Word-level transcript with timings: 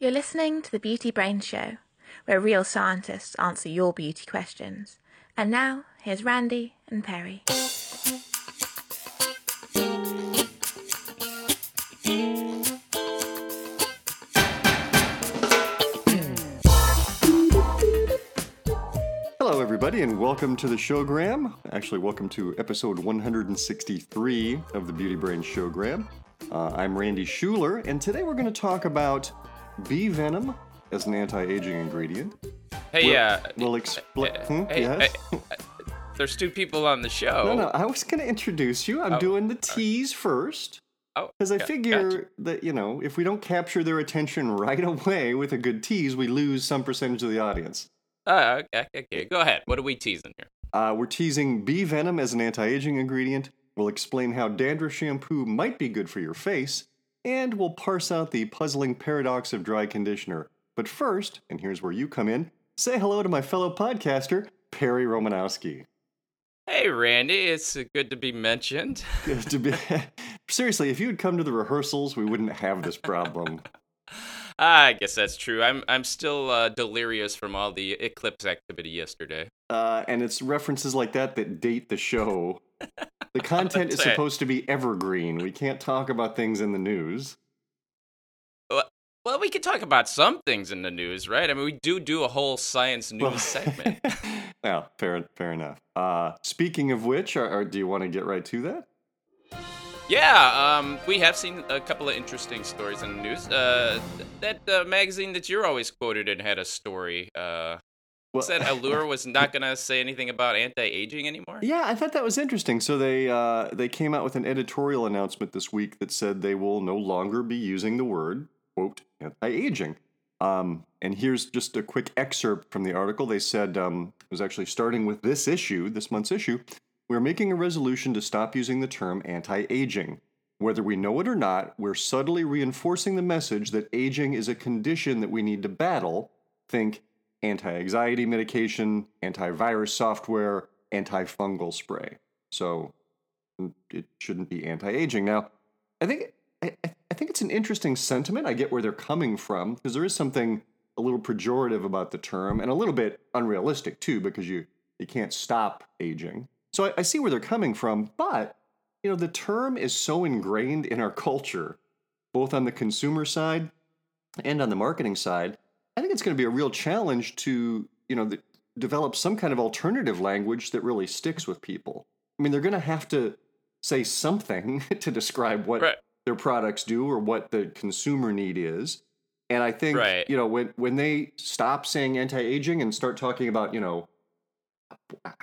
You're 0.00 0.10
listening 0.10 0.60
to 0.62 0.72
the 0.72 0.80
Beauty 0.80 1.12
Brain 1.12 1.38
Show, 1.38 1.76
where 2.24 2.40
real 2.40 2.64
scientists 2.64 3.36
answer 3.36 3.68
your 3.68 3.92
beauty 3.92 4.26
questions. 4.26 4.98
And 5.36 5.52
now, 5.52 5.84
here's 6.02 6.24
Randy 6.24 6.74
and 6.88 7.04
Perry. 7.04 7.44
Hello, 19.38 19.60
everybody, 19.60 20.02
and 20.02 20.18
welcome 20.18 20.56
to 20.56 20.66
the 20.66 20.74
Showgram. 20.74 21.54
Actually, 21.70 22.00
welcome 22.00 22.28
to 22.30 22.52
episode 22.58 22.98
163 22.98 24.60
of 24.74 24.88
the 24.88 24.92
Beauty 24.92 25.14
Brain 25.14 25.40
Showgram. 25.40 26.08
Uh, 26.50 26.70
I'm 26.74 26.98
Randy 26.98 27.24
Schueller, 27.24 27.86
and 27.86 28.02
today 28.02 28.24
we're 28.24 28.34
going 28.34 28.44
to 28.46 28.50
talk 28.52 28.86
about 28.86 29.30
bee 29.88 30.08
venom 30.08 30.54
as 30.92 31.06
an 31.06 31.14
anti-aging 31.14 31.74
ingredient. 31.80 32.34
Hey, 32.92 33.06
We'll- 33.10 33.16
uh, 33.16 33.40
we'll 33.56 33.74
explain. 33.74 34.32
uh, 34.36 34.46
hmm, 34.46 34.64
hey, 34.66 34.82
yes? 34.82 35.12
hey, 35.30 35.38
uh, 35.50 35.56
there's 36.16 36.36
two 36.36 36.50
people 36.50 36.86
on 36.86 37.02
the 37.02 37.08
show. 37.08 37.44
No, 37.44 37.54
no, 37.54 37.68
I 37.74 37.84
was 37.86 38.04
going 38.04 38.20
to 38.20 38.26
introduce 38.26 38.86
you. 38.86 39.02
I'm 39.02 39.14
Oh, 39.14 39.18
doing 39.18 39.48
the 39.48 39.56
tease 39.56 40.12
first. 40.12 40.78
Oh, 41.16 41.30
Because 41.38 41.50
I 41.52 41.58
got- 41.58 41.66
figure 41.66 42.10
gotcha. 42.10 42.26
that, 42.38 42.64
you 42.64 42.72
know, 42.72 43.00
if 43.02 43.16
we 43.16 43.24
don't 43.24 43.42
capture 43.42 43.82
their 43.84 43.98
attention 43.98 44.50
right 44.50 44.82
away 44.84 45.34
with 45.34 45.52
a 45.52 45.58
good 45.58 45.82
tease, 45.82 46.14
we 46.16 46.28
lose 46.28 46.64
some 46.64 46.84
percentage 46.84 47.22
of 47.22 47.30
the 47.30 47.38
audience. 47.40 47.88
Uh, 48.26 48.62
okay, 48.74 48.86
okay, 48.96 49.24
go 49.26 49.40
ahead. 49.40 49.62
What 49.66 49.78
are 49.78 49.82
we 49.82 49.96
teasing 49.96 50.32
here? 50.38 50.46
Uh, 50.72 50.94
we're 50.96 51.06
teasing 51.06 51.64
bee 51.64 51.84
venom 51.84 52.18
as 52.18 52.32
an 52.32 52.40
anti 52.40 52.64
aging 52.64 52.96
ingredient. 52.96 53.50
We'll 53.76 53.88
explain 53.88 54.32
how 54.32 54.48
dandruff 54.48 54.92
shampoo 54.92 55.44
might 55.46 55.78
be 55.78 55.88
good 55.88 56.08
for 56.08 56.20
your 56.20 56.32
face. 56.34 56.84
And 57.24 57.54
we'll 57.54 57.70
parse 57.70 58.12
out 58.12 58.30
the 58.30 58.44
puzzling 58.46 58.94
paradox 58.94 59.52
of 59.52 59.62
dry 59.62 59.86
conditioner. 59.86 60.48
But 60.76 60.88
first, 60.88 61.40
and 61.48 61.60
here's 61.60 61.82
where 61.82 61.92
you 61.92 62.08
come 62.08 62.28
in, 62.28 62.50
say 62.76 62.98
hello 62.98 63.22
to 63.22 63.28
my 63.28 63.40
fellow 63.40 63.74
podcaster, 63.74 64.48
Perry 64.70 65.04
Romanowski. 65.06 65.84
Hey, 66.66 66.88
Randy, 66.88 67.44
it's 67.44 67.76
uh, 67.76 67.84
good 67.94 68.10
to 68.10 68.16
be 68.16 68.32
mentioned. 68.32 69.04
Good 69.24 69.42
to 69.50 69.58
be. 69.58 69.74
Seriously, 70.48 70.88
if 70.88 70.98
you 70.98 71.08
had 71.08 71.18
come 71.18 71.36
to 71.36 71.44
the 71.44 71.52
rehearsals, 71.52 72.16
we 72.16 72.24
wouldn't 72.24 72.52
have 72.52 72.82
this 72.82 72.96
problem. 72.96 73.60
I 74.58 74.94
guess 74.94 75.14
that's 75.14 75.36
true. 75.36 75.62
I'm 75.62 75.82
I'm 75.88 76.04
still 76.04 76.50
uh, 76.50 76.70
delirious 76.70 77.36
from 77.36 77.54
all 77.54 77.72
the 77.72 77.92
eclipse 77.92 78.46
activity 78.46 78.90
yesterday. 78.90 79.48
Uh, 79.68 80.04
and 80.08 80.22
it's 80.22 80.40
references 80.40 80.94
like 80.94 81.12
that 81.12 81.36
that 81.36 81.60
date 81.60 81.88
the 81.88 81.96
show. 81.96 82.60
The 83.32 83.40
content 83.42 83.92
is 83.92 84.00
supposed 84.00 84.38
to 84.40 84.46
be 84.46 84.68
evergreen. 84.68 85.38
We 85.38 85.50
can't 85.50 85.80
talk 85.80 86.08
about 86.08 86.36
things 86.36 86.60
in 86.60 86.72
the 86.72 86.78
news. 86.78 87.36
Well, 89.24 89.40
we 89.40 89.48
could 89.48 89.62
talk 89.62 89.80
about 89.80 90.06
some 90.06 90.40
things 90.44 90.70
in 90.70 90.82
the 90.82 90.90
news, 90.90 91.30
right? 91.30 91.48
I 91.48 91.54
mean, 91.54 91.64
we 91.64 91.78
do 91.82 91.98
do 91.98 92.24
a 92.24 92.28
whole 92.28 92.58
science 92.58 93.10
news 93.10 93.22
Well- 93.22 93.38
segment. 93.38 94.00
well, 94.64 94.90
fair, 94.98 95.26
fair 95.34 95.52
enough. 95.52 95.78
Uh, 95.96 96.32
speaking 96.42 96.92
of 96.92 97.06
which, 97.06 97.34
or, 97.34 97.48
or 97.48 97.64
do 97.64 97.78
you 97.78 97.86
want 97.86 98.02
to 98.02 98.08
get 98.08 98.26
right 98.26 98.44
to 98.44 98.62
that? 98.62 98.84
Yeah, 100.10 100.76
um, 100.78 100.98
we 101.06 101.18
have 101.20 101.34
seen 101.34 101.64
a 101.70 101.80
couple 101.80 102.10
of 102.10 102.14
interesting 102.14 102.62
stories 102.64 103.00
in 103.00 103.16
the 103.16 103.22
news. 103.22 103.48
Uh, 103.48 103.98
that 104.40 104.60
uh, 104.68 104.84
magazine 104.84 105.32
that 105.32 105.48
you're 105.48 105.64
always 105.64 105.90
quoted 105.90 106.28
in 106.28 106.40
had 106.40 106.58
a 106.58 106.64
story. 106.66 107.30
Uh, 107.34 107.78
Well, 108.34 108.42
said 108.42 108.62
Allure 108.62 109.06
was 109.06 109.26
not 109.26 109.52
gonna 109.52 109.76
say 109.76 110.00
anything 110.00 110.28
about 110.28 110.56
anti-aging 110.56 111.28
anymore. 111.28 111.60
yeah, 111.62 111.82
I 111.84 111.94
thought 111.94 112.12
that 112.14 112.24
was 112.24 112.36
interesting. 112.36 112.80
So 112.80 112.98
they 112.98 113.30
uh, 113.30 113.68
they 113.72 113.88
came 113.88 114.12
out 114.12 114.24
with 114.24 114.34
an 114.34 114.44
editorial 114.44 115.06
announcement 115.06 115.52
this 115.52 115.72
week 115.72 116.00
that 116.00 116.10
said 116.10 116.42
they 116.42 116.56
will 116.56 116.80
no 116.80 116.96
longer 116.96 117.42
be 117.42 117.56
using 117.56 117.96
the 117.96 118.04
word 118.04 118.48
quote 118.76 119.02
anti-aging. 119.20 119.96
Um, 120.40 120.84
and 121.00 121.14
here's 121.14 121.46
just 121.46 121.76
a 121.76 121.82
quick 121.82 122.10
excerpt 122.16 122.72
from 122.72 122.82
the 122.82 122.92
article. 122.92 123.24
They 123.24 123.38
said 123.38 123.78
um, 123.78 124.12
it 124.20 124.30
was 124.30 124.40
actually 124.40 124.66
starting 124.66 125.06
with 125.06 125.22
this 125.22 125.46
issue, 125.46 125.88
this 125.88 126.10
month's 126.10 126.32
issue. 126.32 126.58
We're 127.08 127.20
making 127.20 127.52
a 127.52 127.54
resolution 127.56 128.14
to 128.14 128.20
stop 128.20 128.56
using 128.56 128.80
the 128.80 128.88
term 128.88 129.22
anti-aging. 129.24 130.20
Whether 130.58 130.82
we 130.82 130.96
know 130.96 131.20
it 131.20 131.28
or 131.28 131.36
not, 131.36 131.74
we're 131.78 131.94
subtly 131.94 132.44
reinforcing 132.44 133.16
the 133.16 133.22
message 133.22 133.70
that 133.70 133.88
aging 133.92 134.34
is 134.34 134.48
a 134.48 134.54
condition 134.54 135.20
that 135.20 135.30
we 135.30 135.42
need 135.42 135.62
to 135.62 135.68
battle. 135.68 136.30
Think 136.68 137.02
anti 137.44 137.72
anxiety 137.72 138.26
medication, 138.26 139.06
antivirus 139.22 139.90
software, 139.90 140.68
antifungal 140.92 141.72
spray. 141.72 142.16
So 142.50 142.92
it 143.90 144.04
shouldn't 144.18 144.48
be 144.48 144.64
anti 144.66 144.88
aging. 144.88 145.24
Now, 145.24 145.50
I 146.00 146.06
think. 146.06 146.32
I- 146.62 146.76
I 147.10 147.16
think 147.16 147.30
it's 147.30 147.42
an 147.42 147.50
interesting 147.52 147.94
sentiment. 147.94 148.44
I 148.44 148.54
get 148.54 148.72
where 148.72 148.82
they're 148.82 148.90
coming 148.90 149.36
from 149.36 149.74
because 149.74 149.94
there 149.94 150.04
is 150.04 150.12
something 150.16 150.62
a 150.96 151.00
little 151.00 151.20
pejorative 151.20 151.84
about 151.84 152.10
the 152.10 152.18
term 152.18 152.58
and 152.58 152.68
a 152.68 152.74
little 152.74 152.94
bit 152.94 153.20
unrealistic 153.34 154.00
too 154.00 154.20
because 154.20 154.48
you 154.48 154.66
you 154.98 155.06
can't 155.06 155.32
stop 155.32 155.84
aging. 156.00 156.48
So 156.72 156.86
I, 156.86 156.94
I 156.98 157.02
see 157.02 157.20
where 157.20 157.30
they're 157.30 157.38
coming 157.38 157.72
from, 157.72 158.10
but 158.16 158.56
you 159.04 159.10
know 159.10 159.14
the 159.16 159.28
term 159.28 159.76
is 159.76 159.92
so 159.92 160.24
ingrained 160.24 160.86
in 160.86 160.98
our 161.00 161.10
culture, 161.12 161.78
both 162.32 162.52
on 162.52 162.64
the 162.64 162.72
consumer 162.72 163.24
side 163.24 163.70
and 164.44 164.60
on 164.60 164.68
the 164.70 164.76
marketing 164.76 165.14
side. 165.14 165.56
I 165.96 166.00
think 166.00 166.12
it's 166.12 166.22
going 166.22 166.36
to 166.36 166.40
be 166.40 166.44
a 166.46 166.50
real 166.50 166.70
challenge 166.70 167.36
to 167.36 167.88
you 168.08 168.16
know 168.16 168.24
the, 168.24 168.38
develop 168.78 169.14
some 169.16 169.36
kind 169.36 169.52
of 169.52 169.60
alternative 169.60 170.20
language 170.20 170.70
that 170.72 170.82
really 170.82 171.06
sticks 171.06 171.46
with 171.46 171.60
people. 171.60 172.06
I 172.38 172.42
mean, 172.42 172.50
they're 172.52 172.60
going 172.60 172.72
to 172.72 172.80
have 172.80 173.06
to 173.08 173.34
say 173.82 174.02
something 174.02 174.80
to 175.00 175.10
describe 175.10 175.66
what 175.66 175.82
Right. 175.82 175.96
their 176.26 176.34
products 176.34 176.84
do 176.84 177.08
or 177.08 177.18
what 177.18 177.50
the 177.50 177.66
consumer 177.74 178.32
need 178.32 178.58
is. 178.58 179.02
And 179.50 179.62
I 179.62 179.70
think 179.72 179.98
Right. 179.98 180.28
you 180.28 180.36
know 180.36 180.46
when 180.46 180.72
when 180.76 180.96
they 180.96 181.32
stop 181.36 181.86
saying 181.86 182.18
anti-aging 182.18 182.82
and 182.82 182.94
start 182.94 183.16
talking 183.16 183.48
about 183.48 183.72
you 183.74 183.80
know 183.80 184.08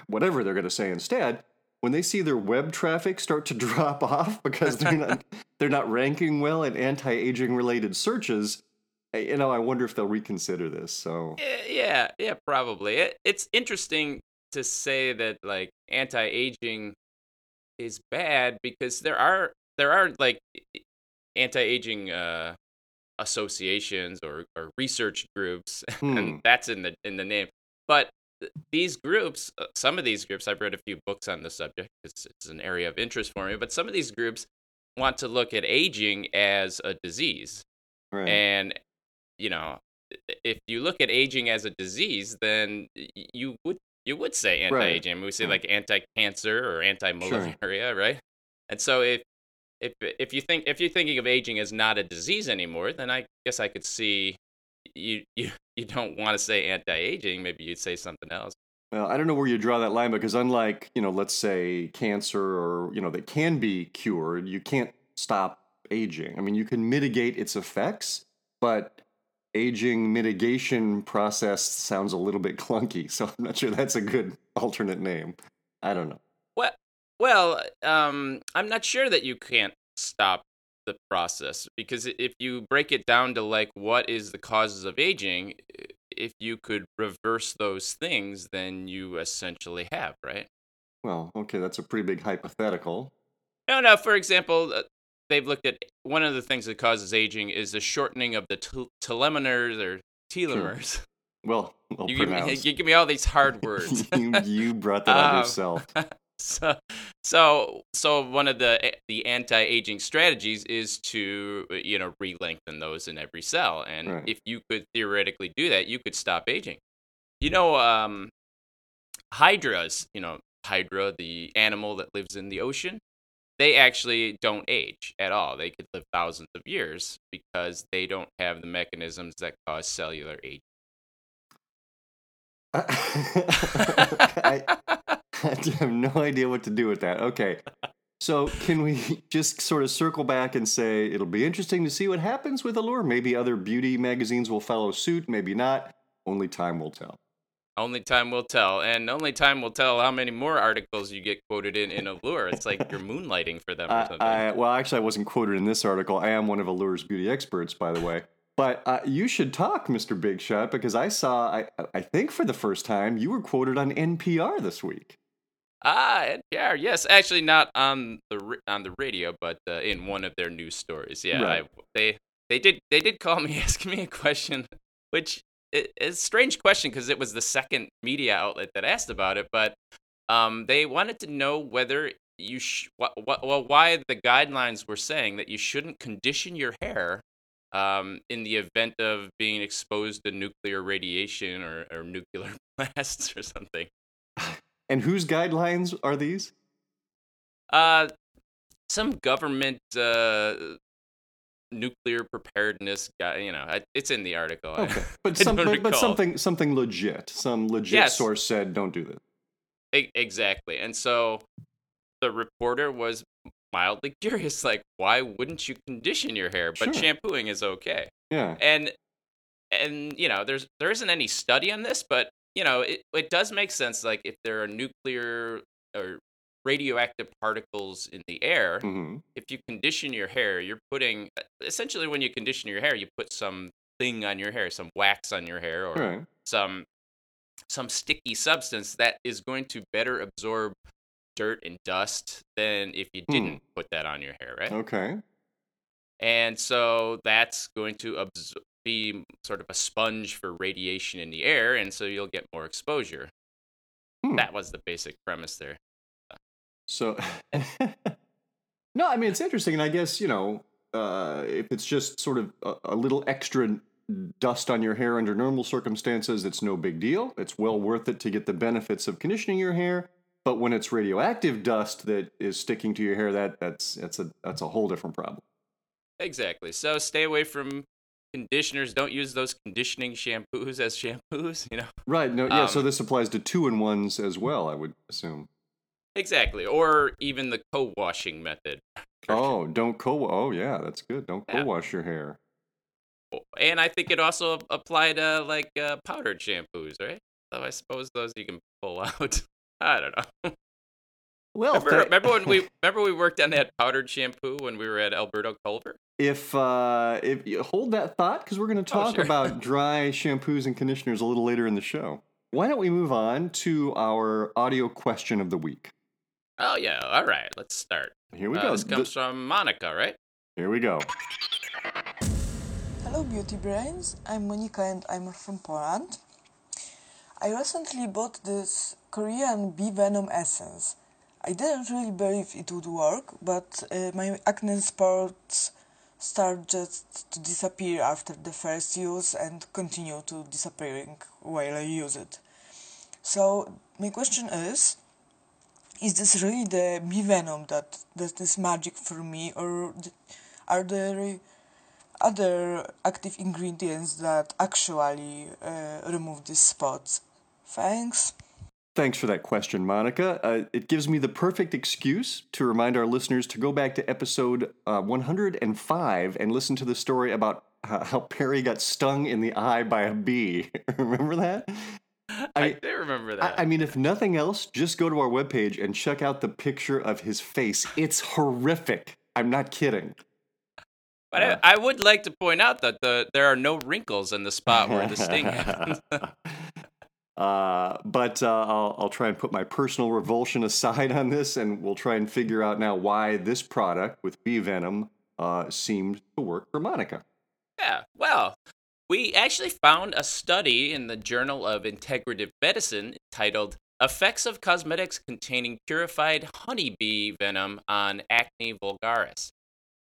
whatever 0.07 0.43
they're 0.43 0.53
going 0.53 0.63
to 0.63 0.69
say 0.69 0.89
instead, 0.91 1.43
when 1.81 1.91
they 1.91 2.01
see 2.01 2.21
their 2.21 2.37
web 2.37 2.71
traffic 2.71 3.19
start 3.19 3.45
to 3.47 3.53
drop 3.65 4.03
off 4.03 4.41
because 4.43 4.77
they're 4.77 4.91
not 4.97 5.23
they're 5.59 5.69
not 5.69 5.89
ranking 5.89 6.41
well 6.41 6.63
in 6.63 6.75
anti-aging 6.75 7.55
related 7.55 7.95
searches, 7.95 8.63
you 9.13 9.37
know, 9.37 9.51
I 9.51 9.59
wonder 9.59 9.85
if 9.85 9.95
they'll 9.95 10.05
reconsider 10.07 10.69
this. 10.69 10.91
So 10.91 11.35
Yeah, 11.39 11.57
yeah, 11.67 12.07
yeah, 12.17 12.33
probably. 12.45 12.97
It, 12.97 13.17
it's 13.23 13.47
interesting 13.53 14.19
to 14.53 14.63
say 14.63 15.13
that 15.13 15.37
like 15.43 15.69
anti-aging 15.89 16.93
is 17.77 17.99
bad 18.11 18.57
because 18.63 18.99
there 18.99 19.17
are 19.17 19.51
there 19.77 19.91
are 19.91 20.11
like 20.19 20.39
anti-aging 21.35 22.11
uh, 22.11 22.55
associations 23.19 24.19
or, 24.23 24.45
or 24.57 24.69
research 24.77 25.25
groups, 25.35 25.83
Hmm. 25.99 26.17
and 26.17 26.41
that's 26.43 26.69
in 26.69 26.81
the 26.83 26.93
in 27.03 27.17
the 27.17 27.25
name. 27.25 27.47
But 27.87 28.09
these 28.71 28.97
groups, 28.97 29.51
uh, 29.59 29.65
some 29.75 29.99
of 29.99 30.05
these 30.05 30.25
groups, 30.25 30.47
I've 30.47 30.61
read 30.61 30.73
a 30.73 30.79
few 30.85 30.99
books 31.05 31.27
on 31.27 31.43
the 31.43 31.49
subject. 31.49 31.89
It's, 32.03 32.25
it's 32.25 32.47
an 32.47 32.59
area 32.59 32.89
of 32.89 32.97
interest 32.97 33.31
for 33.35 33.47
me. 33.47 33.55
But 33.55 33.71
some 33.71 33.87
of 33.87 33.93
these 33.93 34.09
groups 34.11 34.45
want 34.97 35.19
to 35.19 35.27
look 35.27 35.53
at 35.53 35.63
aging 35.63 36.27
as 36.33 36.81
a 36.83 36.95
disease. 37.03 37.61
right. 38.11 38.27
And 38.27 38.73
you 39.41 39.49
know, 39.49 39.77
if 40.43 40.59
you 40.67 40.81
look 40.81 40.97
at 41.01 41.09
aging 41.09 41.49
as 41.49 41.65
a 41.65 41.71
disease, 41.71 42.37
then 42.41 42.87
you 43.33 43.55
would 43.65 43.77
you 44.05 44.17
would 44.17 44.35
say 44.35 44.63
Right. 44.69 44.81
anti-aging. 44.81 45.21
We 45.21 45.31
say 45.31 45.45
Right. 45.45 45.61
like 45.61 45.65
anti-cancer 45.69 46.57
or 46.69 46.81
anti-malaria, 46.81 47.95
right? 47.95 48.19
And 48.69 48.79
so 48.79 49.01
if 49.01 49.21
if 49.79 49.93
if 50.01 50.33
you 50.33 50.41
think 50.41 50.63
if 50.67 50.79
you're 50.79 50.89
thinking 50.89 51.17
of 51.17 51.27
aging 51.27 51.59
as 51.59 51.71
not 51.73 51.97
a 51.97 52.03
disease 52.03 52.49
anymore, 52.49 52.93
then 52.93 53.09
I 53.09 53.25
guess 53.45 53.59
I 53.59 53.67
could 53.67 53.85
see 53.85 54.35
you 54.95 55.23
you 55.35 55.51
you 55.75 55.85
don't 55.85 56.17
want 56.17 56.33
to 56.37 56.39
say 56.39 56.67
anti-aging. 56.69 57.41
Maybe 57.41 57.63
you'd 57.63 57.77
say 57.79 57.95
something 57.95 58.31
else. 58.31 58.53
Well, 58.91 59.07
I 59.07 59.15
don't 59.15 59.25
know 59.25 59.33
where 59.33 59.47
you 59.47 59.57
draw 59.57 59.79
that 59.79 59.93
line 59.93 60.11
because 60.11 60.35
unlike, 60.35 60.89
you 60.95 61.01
know, 61.01 61.11
let's 61.11 61.33
say 61.33 61.89
cancer 61.93 62.43
or, 62.43 62.93
you 62.93 62.99
know, 62.99 63.09
that 63.11 63.25
can 63.25 63.57
be 63.57 63.85
cured, 63.85 64.49
you 64.49 64.59
can't 64.59 64.91
stop 65.15 65.59
aging. 65.91 66.37
I 66.37 66.41
mean, 66.41 66.55
you 66.55 66.65
can 66.65 66.89
mitigate 66.89 67.37
its 67.37 67.55
effects, 67.55 68.25
but 68.59 69.01
aging 69.53 70.13
mitigation 70.13 71.01
process 71.01 71.61
sounds 71.61 72.13
a 72.13 72.17
little 72.17 72.39
bit 72.39 72.57
clunky. 72.57 73.09
So 73.11 73.25
I'm 73.25 73.45
not 73.45 73.57
sure 73.57 73.69
that's 73.71 73.95
a 73.95 74.01
good 74.01 74.37
alternate 74.55 74.99
name. 74.99 75.35
I 75.81 75.93
don't 75.93 76.09
know. 76.09 76.19
Well, 76.55 76.71
well, 77.19 77.61
um, 77.83 78.41
I'm 78.55 78.69
not 78.69 78.85
sure 78.85 79.09
that 79.09 79.23
you 79.23 79.35
can't 79.35 79.73
stop 79.95 80.41
the 80.85 80.95
process 81.09 81.67
because 81.77 82.07
if 82.17 82.33
you 82.39 82.65
break 82.69 82.91
it 82.91 83.05
down 83.05 83.35
to 83.35 83.41
like 83.41 83.69
what 83.75 84.09
is 84.09 84.31
the 84.31 84.37
causes 84.37 84.85
of 84.85 84.97
aging, 84.97 85.53
if 86.15 86.31
you 86.39 86.57
could 86.57 86.85
reverse 86.97 87.53
those 87.57 87.93
things, 87.93 88.47
then 88.51 88.87
you 88.87 89.17
essentially 89.17 89.87
have, 89.91 90.15
right? 90.25 90.47
Well, 91.03 91.31
okay, 91.35 91.57
that's 91.57 91.79
a 91.79 91.83
pretty 91.83 92.05
big 92.05 92.21
hypothetical. 92.21 93.11
No, 93.67 93.79
no. 93.79 93.97
For 93.97 94.15
example, 94.15 94.73
uh, 94.73 94.83
they've 95.31 95.47
looked 95.47 95.65
at 95.65 95.77
one 96.03 96.23
of 96.23 96.33
the 96.35 96.41
things 96.41 96.65
that 96.67 96.77
causes 96.77 97.13
aging 97.13 97.49
is 97.49 97.71
the 97.71 97.79
shortening 97.79 98.35
of 98.35 98.45
the 98.49 98.57
tel- 98.57 98.89
telomeres 99.03 99.79
or 99.81 99.99
telomeres. 100.31 101.01
Well, 101.45 101.73
well 101.97 102.09
You 102.09 102.17
give, 102.17 102.29
me, 102.29 102.53
you 102.61 102.73
give 102.73 102.85
me 102.85 102.93
all 102.93 103.05
these 103.07 103.25
hard 103.25 103.61
words. 103.63 104.07
you, 104.15 104.33
you 104.43 104.73
brought 104.75 105.05
that 105.05 105.17
on 105.17 105.29
Um, 105.31 105.37
yourself. 105.39 105.87
so, 106.39 106.75
So, 107.23 107.81
so 107.93 108.21
one 108.21 108.47
of 108.47 108.57
the 108.59 108.83
eh, 108.83 108.91
the 109.07 109.25
anti-aging 109.25 109.99
strategies 109.99 110.63
is 110.65 110.99
to 111.13 111.65
uh, 111.71 111.75
you 111.75 111.97
know 111.99 112.13
re-lengthen 112.19 112.79
those 112.79 113.07
in 113.07 113.17
every 113.17 113.41
cell, 113.41 113.83
and 113.87 114.07
Right. 114.11 114.23
if 114.27 114.39
you 114.45 114.61
could 114.69 114.85
theoretically 114.93 115.51
do 115.55 115.69
that, 115.69 115.87
you 115.87 115.99
could 115.99 116.15
stop 116.15 116.43
aging. 116.47 116.77
You 117.39 117.49
know, 117.51 117.75
um, 117.75 118.29
hydras. 119.33 120.07
You 120.13 120.21
know, 120.21 120.39
hydra, 120.65 121.13
the 121.17 121.51
animal 121.55 121.95
that 121.97 122.09
lives 122.13 122.35
in 122.35 122.49
the 122.49 122.61
ocean, 122.61 122.99
they 123.61 123.75
actually 123.75 124.37
don't 124.41 124.65
age 124.67 125.13
at 125.19 125.31
all. 125.31 125.55
They 125.55 125.69
could 125.69 125.85
live 125.93 126.03
thousands 126.11 126.49
of 126.55 126.63
years 126.65 127.19
because 127.31 127.85
they 127.91 128.07
don't 128.07 128.29
have 128.39 128.59
the 128.61 128.67
mechanisms 128.67 129.35
that 129.39 129.53
cause 129.67 129.87
cellular 129.87 130.37
aging. 130.43 130.61
I, 132.73 134.63
I 134.67 135.17
have 135.43 135.91
no 135.91 136.11
idea 136.15 136.49
what 136.49 136.63
to 136.63 136.71
do 136.71 136.87
with 136.87 137.01
that. 137.01 137.21
Okay. 137.21 137.59
So, 138.19 138.47
can 138.47 138.81
we 138.81 139.21
just 139.29 139.61
sort 139.61 139.83
of 139.83 139.91
circle 139.91 140.23
back 140.23 140.55
and 140.55 140.67
say 140.67 141.11
it'll 141.11 141.27
be 141.27 141.45
interesting 141.45 141.83
to 141.83 141.89
see 141.89 142.07
what 142.07 142.19
happens 142.19 142.63
with 142.63 142.77
Allure? 142.77 143.03
Maybe 143.03 143.35
other 143.35 143.55
beauty 143.55 143.95
magazines 143.97 144.49
will 144.49 144.59
follow 144.59 144.91
suit, 144.91 145.29
maybe 145.29 145.53
not. 145.53 145.91
Only 146.25 146.47
time 146.47 146.79
will 146.79 146.91
tell. 146.91 147.15
Only 147.81 148.01
time 148.01 148.29
will 148.29 148.43
tell, 148.43 148.81
and 148.81 149.09
only 149.09 149.33
time 149.33 149.61
will 149.61 149.71
tell 149.71 149.99
how 149.99 150.11
many 150.11 150.29
more 150.29 150.59
articles 150.59 151.11
you 151.11 151.19
get 151.19 151.39
quoted 151.49 151.75
in 151.75 151.89
in 151.89 152.05
Allure. 152.05 152.47
It's 152.49 152.65
like 152.65 152.91
you're 152.91 152.99
moonlighting 152.99 153.61
for 153.65 153.73
them 153.73 153.89
or 153.89 154.05
something. 154.07 154.21
I, 154.21 154.51
well, 154.51 154.71
actually, 154.71 154.99
I 154.99 155.01
wasn't 155.01 155.25
quoted 155.25 155.55
in 155.55 155.65
this 155.65 155.83
article. 155.83 156.17
I 156.19 156.29
am 156.29 156.47
one 156.47 156.59
of 156.59 156.67
Allure's 156.67 157.03
beauty 157.03 157.27
experts, 157.27 157.73
by 157.73 157.91
the 157.91 157.99
way. 157.99 158.21
But 158.55 158.83
uh, 158.85 158.99
you 159.03 159.27
should 159.27 159.53
talk, 159.53 159.87
Mr. 159.87 160.19
Big 160.19 160.39
Shot, 160.39 160.69
because 160.69 160.93
I 160.93 161.07
saw, 161.07 161.49
I, 161.49 161.67
I 161.95 162.01
think 162.01 162.29
for 162.29 162.45
the 162.45 162.53
first 162.53 162.85
time, 162.85 163.17
you 163.17 163.31
were 163.31 163.41
quoted 163.41 163.77
on 163.77 163.91
NPR 163.91 164.61
this 164.61 164.83
week. 164.83 165.17
Ah, 165.83 166.25
NPR. 166.53 166.79
Yes, 166.79 167.07
actually 167.09 167.41
not 167.41 167.71
on 167.73 168.19
the 168.29 168.59
on 168.67 168.83
the 168.83 168.93
radio, 168.99 169.33
but 169.41 169.57
uh, 169.67 169.79
in 169.79 170.05
one 170.05 170.23
of 170.23 170.33
their 170.37 170.51
news 170.51 170.75
stories. 170.75 171.25
Yeah, 171.25 171.41
Right. 171.41 171.63
I, 171.63 171.81
they 171.95 172.17
they 172.49 172.59
did 172.59 172.79
they 172.91 172.99
did 172.99 173.19
call 173.19 173.39
me 173.39 173.59
asking 173.65 173.91
me 173.91 174.01
a 174.01 174.07
question, 174.07 174.67
which 175.09 175.41
i- 175.75 175.87
is 175.99 176.15
a 176.15 176.21
strange 176.21 176.59
question 176.59 176.91
because 176.91 177.09
it 177.09 177.19
was 177.19 177.33
the 177.33 177.41
second 177.41 177.89
media 178.03 178.35
outlet 178.35 178.69
that 178.75 178.83
asked 178.85 179.09
about 179.09 179.37
it, 179.37 179.47
but 179.51 179.73
um, 180.29 180.65
they 180.67 180.85
wanted 180.85 181.19
to 181.19 181.27
know 181.27 181.59
whether 181.59 182.11
you 182.37 182.59
sh- 182.59 182.89
wh- 183.01 183.13
wh- 183.27 183.43
well 183.43 183.63
why 183.65 183.97
the 184.07 184.15
guidelines 184.15 184.87
were 184.87 184.95
saying 184.95 185.37
that 185.37 185.49
you 185.49 185.57
shouldn't 185.57 185.99
condition 185.99 186.55
your 186.55 186.73
hair. 186.81 187.21
Um, 187.73 188.19
in 188.29 188.43
the 188.43 188.57
event 188.57 188.95
of 188.99 189.29
being 189.39 189.61
exposed 189.61 190.25
to 190.25 190.31
nuclear 190.31 190.81
radiation 190.83 191.61
or, 191.63 191.85
or 191.89 192.03
nuclear 192.03 192.53
blasts 192.77 193.33
or 193.37 193.41
something. 193.41 193.87
And 194.89 195.01
whose 195.01 195.23
guidelines 195.23 195.97
are 196.03 196.17
these? 196.17 196.51
Uh, 197.71 198.09
some 198.89 199.11
government 199.23 199.79
uh, 199.95 200.55
nuclear 201.71 202.25
preparedness 202.31 203.09
guy. 203.19 203.37
You 203.37 203.51
know, 203.51 203.65
I- 203.67 203.83
it's 203.95 204.11
in 204.11 204.23
the 204.23 204.35
article. 204.35 204.71
Okay, 204.71 205.03
but, 205.23 205.39
I 205.39 205.43
some, 205.43 205.55
but, 205.55 205.81
but 205.83 205.95
something 205.95 206.37
something 206.37 206.75
legit. 206.75 207.29
Some 207.29 207.67
legit 207.67 207.93
Yes. 207.93 208.17
source 208.17 208.43
said, 208.43 208.73
"Don't 208.73 208.93
do 208.93 209.03
this." 209.03 209.17
E- 209.95 210.09
exactly. 210.15 210.77
And 210.79 210.95
so 210.95 211.41
the 212.21 212.31
reporter 212.31 212.91
was 212.91 213.23
mildly 213.73 214.13
curious, 214.21 214.63
like, 214.63 214.81
why 214.97 215.21
wouldn't 215.21 215.67
you 215.67 215.75
condition 215.87 216.35
your 216.35 216.49
hair? 216.49 216.71
But 216.71 216.93
Sure. 216.93 217.03
shampooing 217.03 217.47
is 217.47 217.63
okay. 217.63 218.09
Yeah, 218.29 218.55
And 218.61 218.91
and 219.71 220.13
you 220.17 220.27
know, 220.29 220.43
there's 220.43 220.67
there 220.79 220.91
isn't 220.91 221.09
any 221.09 221.27
study 221.27 221.71
on 221.71 221.83
this, 221.83 222.03
but 222.07 222.29
you 222.55 222.63
know, 222.63 222.81
it 222.81 223.01
it 223.13 223.29
does 223.29 223.51
make 223.51 223.71
sense. 223.71 224.03
Like, 224.03 224.21
if 224.25 224.35
there 224.43 224.61
are 224.63 224.67
nuclear 224.67 225.61
or 225.95 226.19
radioactive 226.65 227.27
particles 227.41 228.07
in 228.07 228.21
the 228.27 228.41
air, 228.43 228.79
hmm 228.79 229.17
if 229.35 229.45
you 229.49 229.57
condition 229.65 230.11
your 230.11 230.27
hair, 230.27 230.59
you're 230.59 230.81
putting 230.91 231.29
essentially 231.61 232.05
when 232.05 232.21
you 232.21 232.29
condition 232.29 232.69
your 232.69 232.81
hair, 232.81 232.93
you 232.93 233.07
put 233.17 233.31
some 233.31 233.69
thing 233.97 234.25
on 234.25 234.37
your 234.37 234.51
hair, 234.51 234.69
some 234.69 234.89
wax 234.93 235.31
on 235.31 235.47
your 235.47 235.59
hair, 235.59 235.87
or 235.87 235.93
right. 235.95 236.25
some 236.45 236.83
some 237.69 237.87
sticky 237.87 238.35
substance 238.35 238.95
that 238.95 239.17
is 239.23 239.39
going 239.39 239.63
to 239.65 239.83
better 239.93 240.19
absorb 240.19 240.73
dirt 241.37 241.59
and 241.65 241.77
dust 241.85 242.41
than 242.57 242.91
if 242.93 243.07
you 243.13 243.23
Hmm. 243.27 243.33
didn't 243.33 243.61
put 243.73 243.87
that 243.91 244.05
on 244.05 244.21
your 244.21 244.33
hair, 244.41 244.55
right? 244.59 244.71
Okay. 244.71 245.17
And 246.19 246.59
so 246.59 247.19
that's 247.23 247.69
going 247.75 247.95
to 247.99 248.29
be 248.83 249.23
sort 249.45 249.61
of 249.61 249.67
a 249.69 249.73
sponge 249.73 250.35
for 250.35 250.53
radiation 250.59 251.19
in 251.21 251.29
the 251.29 251.43
air, 251.45 251.75
and 251.75 251.93
so 251.93 252.03
you'll 252.03 252.27
get 252.27 252.45
more 252.53 252.65
exposure. 252.65 253.29
Hmm. 254.25 254.35
That 254.35 254.51
was 254.51 254.71
the 254.71 254.81
basic 254.85 255.15
premise 255.25 255.55
there. 255.57 255.77
So, 256.91 257.17
no, 258.95 259.07
I 259.07 259.15
mean 259.15 259.31
it's 259.31 259.41
interesting, 259.41 259.73
and 259.75 259.81
I 259.81 259.87
guess 259.87 260.19
you 260.19 260.27
know 260.27 260.63
uh, 260.93 261.43
if 261.47 261.67
it's 261.71 261.85
just 261.85 262.19
sort 262.19 262.37
of 262.37 262.51
a, 262.63 262.75
a 262.85 262.95
little 262.95 263.23
extra 263.27 263.79
dust 264.41 264.69
on 264.69 264.81
your 264.81 264.95
hair 264.95 265.17
under 265.17 265.33
normal 265.33 265.63
circumstances, 265.63 266.43
it's 266.43 266.61
no 266.61 266.75
big 266.75 266.99
deal. 266.99 267.33
It's 267.37 267.57
well 267.57 267.79
worth 267.79 268.09
it 268.09 268.19
to 268.21 268.29
get 268.29 268.45
the 268.45 268.53
benefits 268.53 269.07
of 269.07 269.19
conditioning 269.19 269.57
your 269.57 269.73
hair. 269.73 270.09
But 270.43 270.55
when 270.55 270.73
it's 270.73 270.91
radioactive 270.91 271.63
dust 271.63 272.07
that 272.07 272.31
is 272.39 272.59
sticking 272.59 272.93
to 272.95 273.03
your 273.03 273.15
hair, 273.15 273.31
that 273.31 273.59
that's 273.59 273.95
that's 273.95 274.19
a 274.19 274.29
that's 274.43 274.61
a 274.61 274.67
whole 274.67 274.89
different 274.89 275.15
problem. 275.15 275.39
Exactly. 276.19 276.71
So 276.73 276.97
stay 276.97 277.23
away 277.23 277.45
from 277.45 277.85
conditioners. 278.33 278.93
Don't 278.93 279.13
use 279.13 279.33
those 279.33 279.53
conditioning 279.53 280.13
shampoos 280.13 280.79
as 280.79 280.97
shampoos. 280.97 281.67
You 281.71 281.77
know. 281.77 281.85
Right. 282.05 282.33
No. 282.33 282.47
Yeah. 282.47 282.65
so 282.65 282.79
Um, 282.79 282.85
this 282.85 282.99
applies 282.99 283.29
to 283.29 283.39
two 283.39 283.67
in 283.67 283.79
ones 283.79 284.19
as 284.19 284.37
well. 284.37 284.67
I 284.67 284.75
would 284.75 284.93
assume. 285.09 285.47
Exactly. 286.15 286.65
Or 286.65 287.13
even 287.19 287.49
the 287.49 287.61
co-washing 287.71 288.43
method. 288.43 288.79
Oh, 289.29 289.65
don't 289.67 289.97
co. 289.97 290.27
Oh, 290.29 290.51
yeah, 290.51 290.79
that's 290.83 291.01
good. 291.01 291.25
Don't 291.27 291.43
Yeah. 291.47 291.61
co-wash 291.61 291.93
your 291.93 292.03
hair. 292.03 292.39
And 293.57 293.79
I 293.79 293.87
think 293.87 294.11
it 294.11 294.19
also 294.19 294.59
applied 294.69 295.15
to 295.15 295.41
like 295.41 295.71
uh, 295.79 295.97
powdered 296.03 296.39
shampoos, 296.39 296.95
right? 297.01 297.19
So 297.53 297.61
I 297.63 297.69
suppose 297.69 298.09
those 298.13 298.33
you 298.35 298.45
can 298.45 298.59
pull 298.81 298.99
out. 299.05 299.41
I 299.79 299.99
don't 299.99 300.15
know. 300.17 300.51
Well, 301.53 301.73
Remember, 301.81 302.03
remember 302.05 302.29
when 302.29 302.45
we 302.47 302.67
remember 302.81 303.01
we 303.01 303.11
worked 303.11 303.41
on 303.41 303.49
that 303.49 303.71
powdered 303.77 304.09
shampoo 304.09 304.57
when 304.61 304.77
we 304.77 304.87
were 304.87 304.99
at 304.99 305.13
Alberto 305.13 305.55
Culver? 305.65 305.97
if 306.17 306.55
uh, 306.55 307.19
if 307.23 307.45
you 307.45 307.61
hold 307.61 307.91
that 307.91 308.15
thought, 308.15 308.45
because 308.45 308.57
we're 308.57 308.67
going 308.67 308.77
to 308.77 308.83
talk 308.83 309.09
Oh, 309.09 309.15
sure. 309.15 309.25
about 309.25 309.59
dry 309.59 310.11
shampoos 310.13 310.65
and 310.65 310.77
conditioners 310.77 311.19
a 311.19 311.25
little 311.25 311.43
later 311.43 311.67
in 311.67 311.75
the 311.75 311.81
show. 311.81 312.21
Why 312.51 312.69
don't 312.69 312.79
we 312.79 312.89
move 312.89 313.11
on 313.11 313.49
to 313.49 313.93
our 313.95 314.53
audio 314.55 314.87
question 314.87 315.41
of 315.41 315.49
the 315.49 315.57
week? 315.57 315.89
Oh 316.63 316.77
yeah. 316.77 316.99
All 317.01 317.25
right. 317.25 317.49
Let's 317.57 317.75
start. 317.75 318.13
Here 318.35 318.49
we 318.51 318.59
Uh, 318.59 318.61
go. 318.61 318.71
This 318.73 318.83
Th- 318.83 318.95
comes 318.95 319.13
from 319.13 319.49
Monika, 319.49 319.97
right? 319.97 320.15
Here 320.55 320.69
we 320.69 320.79
go. 320.79 320.99
Hello, 323.03 323.23
Beauty 323.23 323.55
Brains. 323.57 324.15
I'm 324.27 324.47
Monika 324.47 324.91
and 324.91 325.03
I'm 325.09 325.31
from 325.33 325.57
Poland. 325.57 326.19
I 327.41 327.49
recently 327.49 328.05
bought 328.05 328.43
this 328.43 328.95
Korean 329.09 329.71
bee 329.71 329.89
venom 329.89 330.29
essence. 330.31 330.97
I 331.43 331.53
didn't 331.53 331.89
really 331.89 332.11
believe 332.11 332.49
it 332.53 332.71
would 332.71 332.85
work, 332.85 333.33
but 333.41 333.81
uh, 333.91 334.11
my 334.13 334.39
acne 334.45 334.79
spots 334.81 335.71
start 336.19 336.67
just 336.67 337.31
to 337.31 337.39
disappear 337.39 338.03
after 338.03 338.33
the 338.35 338.51
first 338.51 338.95
use 338.95 339.33
and 339.33 339.65
continue 339.73 340.21
to 340.27 340.43
disappearing 340.51 341.17
while 341.41 341.73
I 341.73 341.81
use 341.81 342.15
it. 342.15 342.37
So 343.23 343.73
my 343.97 344.11
question 344.11 344.47
is, 344.49 344.97
is 346.01 346.15
this 346.15 346.41
really 346.41 346.65
the 346.65 347.01
bee 347.07 347.21
venom 347.21 347.65
that 347.69 347.99
that 348.15 348.41
is 348.41 348.57
magic 348.57 348.97
for 348.97 349.23
me, 349.23 349.53
or 349.55 349.93
are 350.67 350.83
there 350.83 351.39
other 352.19 352.85
active 353.05 353.35
ingredients 353.39 354.15
that 354.15 354.53
actually 354.59 355.47
uh, 355.61 356.01
remove 356.07 356.43
these 356.45 356.59
spots? 356.59 357.21
Thanks. 357.65 358.33
Thanks 358.93 359.17
for 359.17 359.27
that 359.27 359.41
question, 359.41 359.85
Monika. 359.85 360.39
Uh, 360.43 360.65
it 360.73 360.89
gives 360.89 361.07
me 361.07 361.17
the 361.17 361.29
perfect 361.29 361.73
excuse 361.73 362.43
to 362.51 362.65
remind 362.65 362.97
our 362.97 363.05
listeners 363.05 363.47
to 363.47 363.57
go 363.57 363.71
back 363.71 363.95
to 363.95 364.09
episode 364.09 364.73
uh, 364.85 365.01
105 365.01 366.37
and 366.39 366.51
listen 366.51 366.75
to 366.75 366.83
the 366.83 366.95
story 366.95 367.31
about 367.31 367.63
how, 367.85 368.03
how 368.03 368.19
Perry 368.19 368.61
got 368.61 368.81
stung 368.81 369.27
in 369.27 369.39
the 369.39 369.53
eye 369.55 369.83
by 369.83 370.01
a 370.01 370.13
bee. 370.13 370.71
Remember 370.97 371.37
that? 371.37 371.69
I, 372.55 372.77
I- 372.83 372.87
remember 372.87 373.35
that. 373.35 373.59
I, 373.59 373.63
I 373.63 373.65
mean, 373.65 373.81
if 373.81 373.95
nothing 373.95 374.35
else, 374.37 374.67
just 374.67 374.97
go 374.97 375.09
to 375.09 375.19
our 375.19 375.29
webpage 375.29 375.83
and 375.83 375.93
check 375.95 376.21
out 376.21 376.41
the 376.41 376.47
picture 376.49 376.99
of 376.99 377.21
his 377.21 377.39
face. 377.41 377.85
It's 377.97 378.19
horrific. 378.19 379.15
I'm 379.35 379.49
not 379.49 379.71
kidding. 379.71 380.15
but 381.31 381.43
I, 381.43 381.59
I 381.63 381.77
would 381.77 382.03
like 382.03 382.23
to 382.23 382.31
point 382.31 382.61
out 382.61 382.81
that 382.81 382.97
the 383.01 383.27
there 383.33 383.47
are 383.47 383.55
no 383.55 383.77
wrinkles 383.85 384.33
in 384.33 384.43
the 384.43 384.51
spot 384.51 384.89
where 384.89 385.07
the 385.07 385.17
sting 385.17 385.45
happens. 385.45 385.99
Uh, 387.37 387.97
but 388.05 388.43
uh, 388.43 388.65
I'll, 388.67 388.95
I'll 388.99 389.09
try 389.09 389.27
and 389.27 389.37
put 389.37 389.51
my 389.51 389.63
personal 389.63 390.11
revulsion 390.11 390.63
aside 390.63 391.11
on 391.11 391.29
this, 391.29 391.57
and 391.57 391.81
we'll 391.81 391.95
try 391.95 392.15
and 392.15 392.29
figure 392.29 392.61
out 392.61 392.77
now 392.79 392.93
why 392.93 393.37
this 393.37 393.63
product 393.63 394.19
with 394.23 394.43
bee 394.43 394.59
venom 394.59 395.09
uh, 395.39 395.67
seemed 395.69 396.21
to 396.35 396.41
work 396.41 396.69
for 396.69 396.79
Monika. 396.79 397.21
Yeah, 397.79 398.01
well, 398.15 398.53
we 399.11 399.33
actually 399.33 399.69
found 399.69 400.13
a 400.15 400.23
study 400.23 400.93
in 400.93 401.07
the 401.07 401.17
Journal 401.17 401.67
of 401.67 401.83
Integrative 401.83 402.51
Medicine 402.61 403.15
titled 403.29 403.75
effects 404.01 404.45
of 404.45 404.61
cosmetics 404.61 405.19
containing 405.19 405.79
purified 405.85 406.47
honeybee 406.55 407.35
venom 407.37 407.81
on 407.89 408.21
acne 408.29 408.73
vulgaris. 408.81 409.49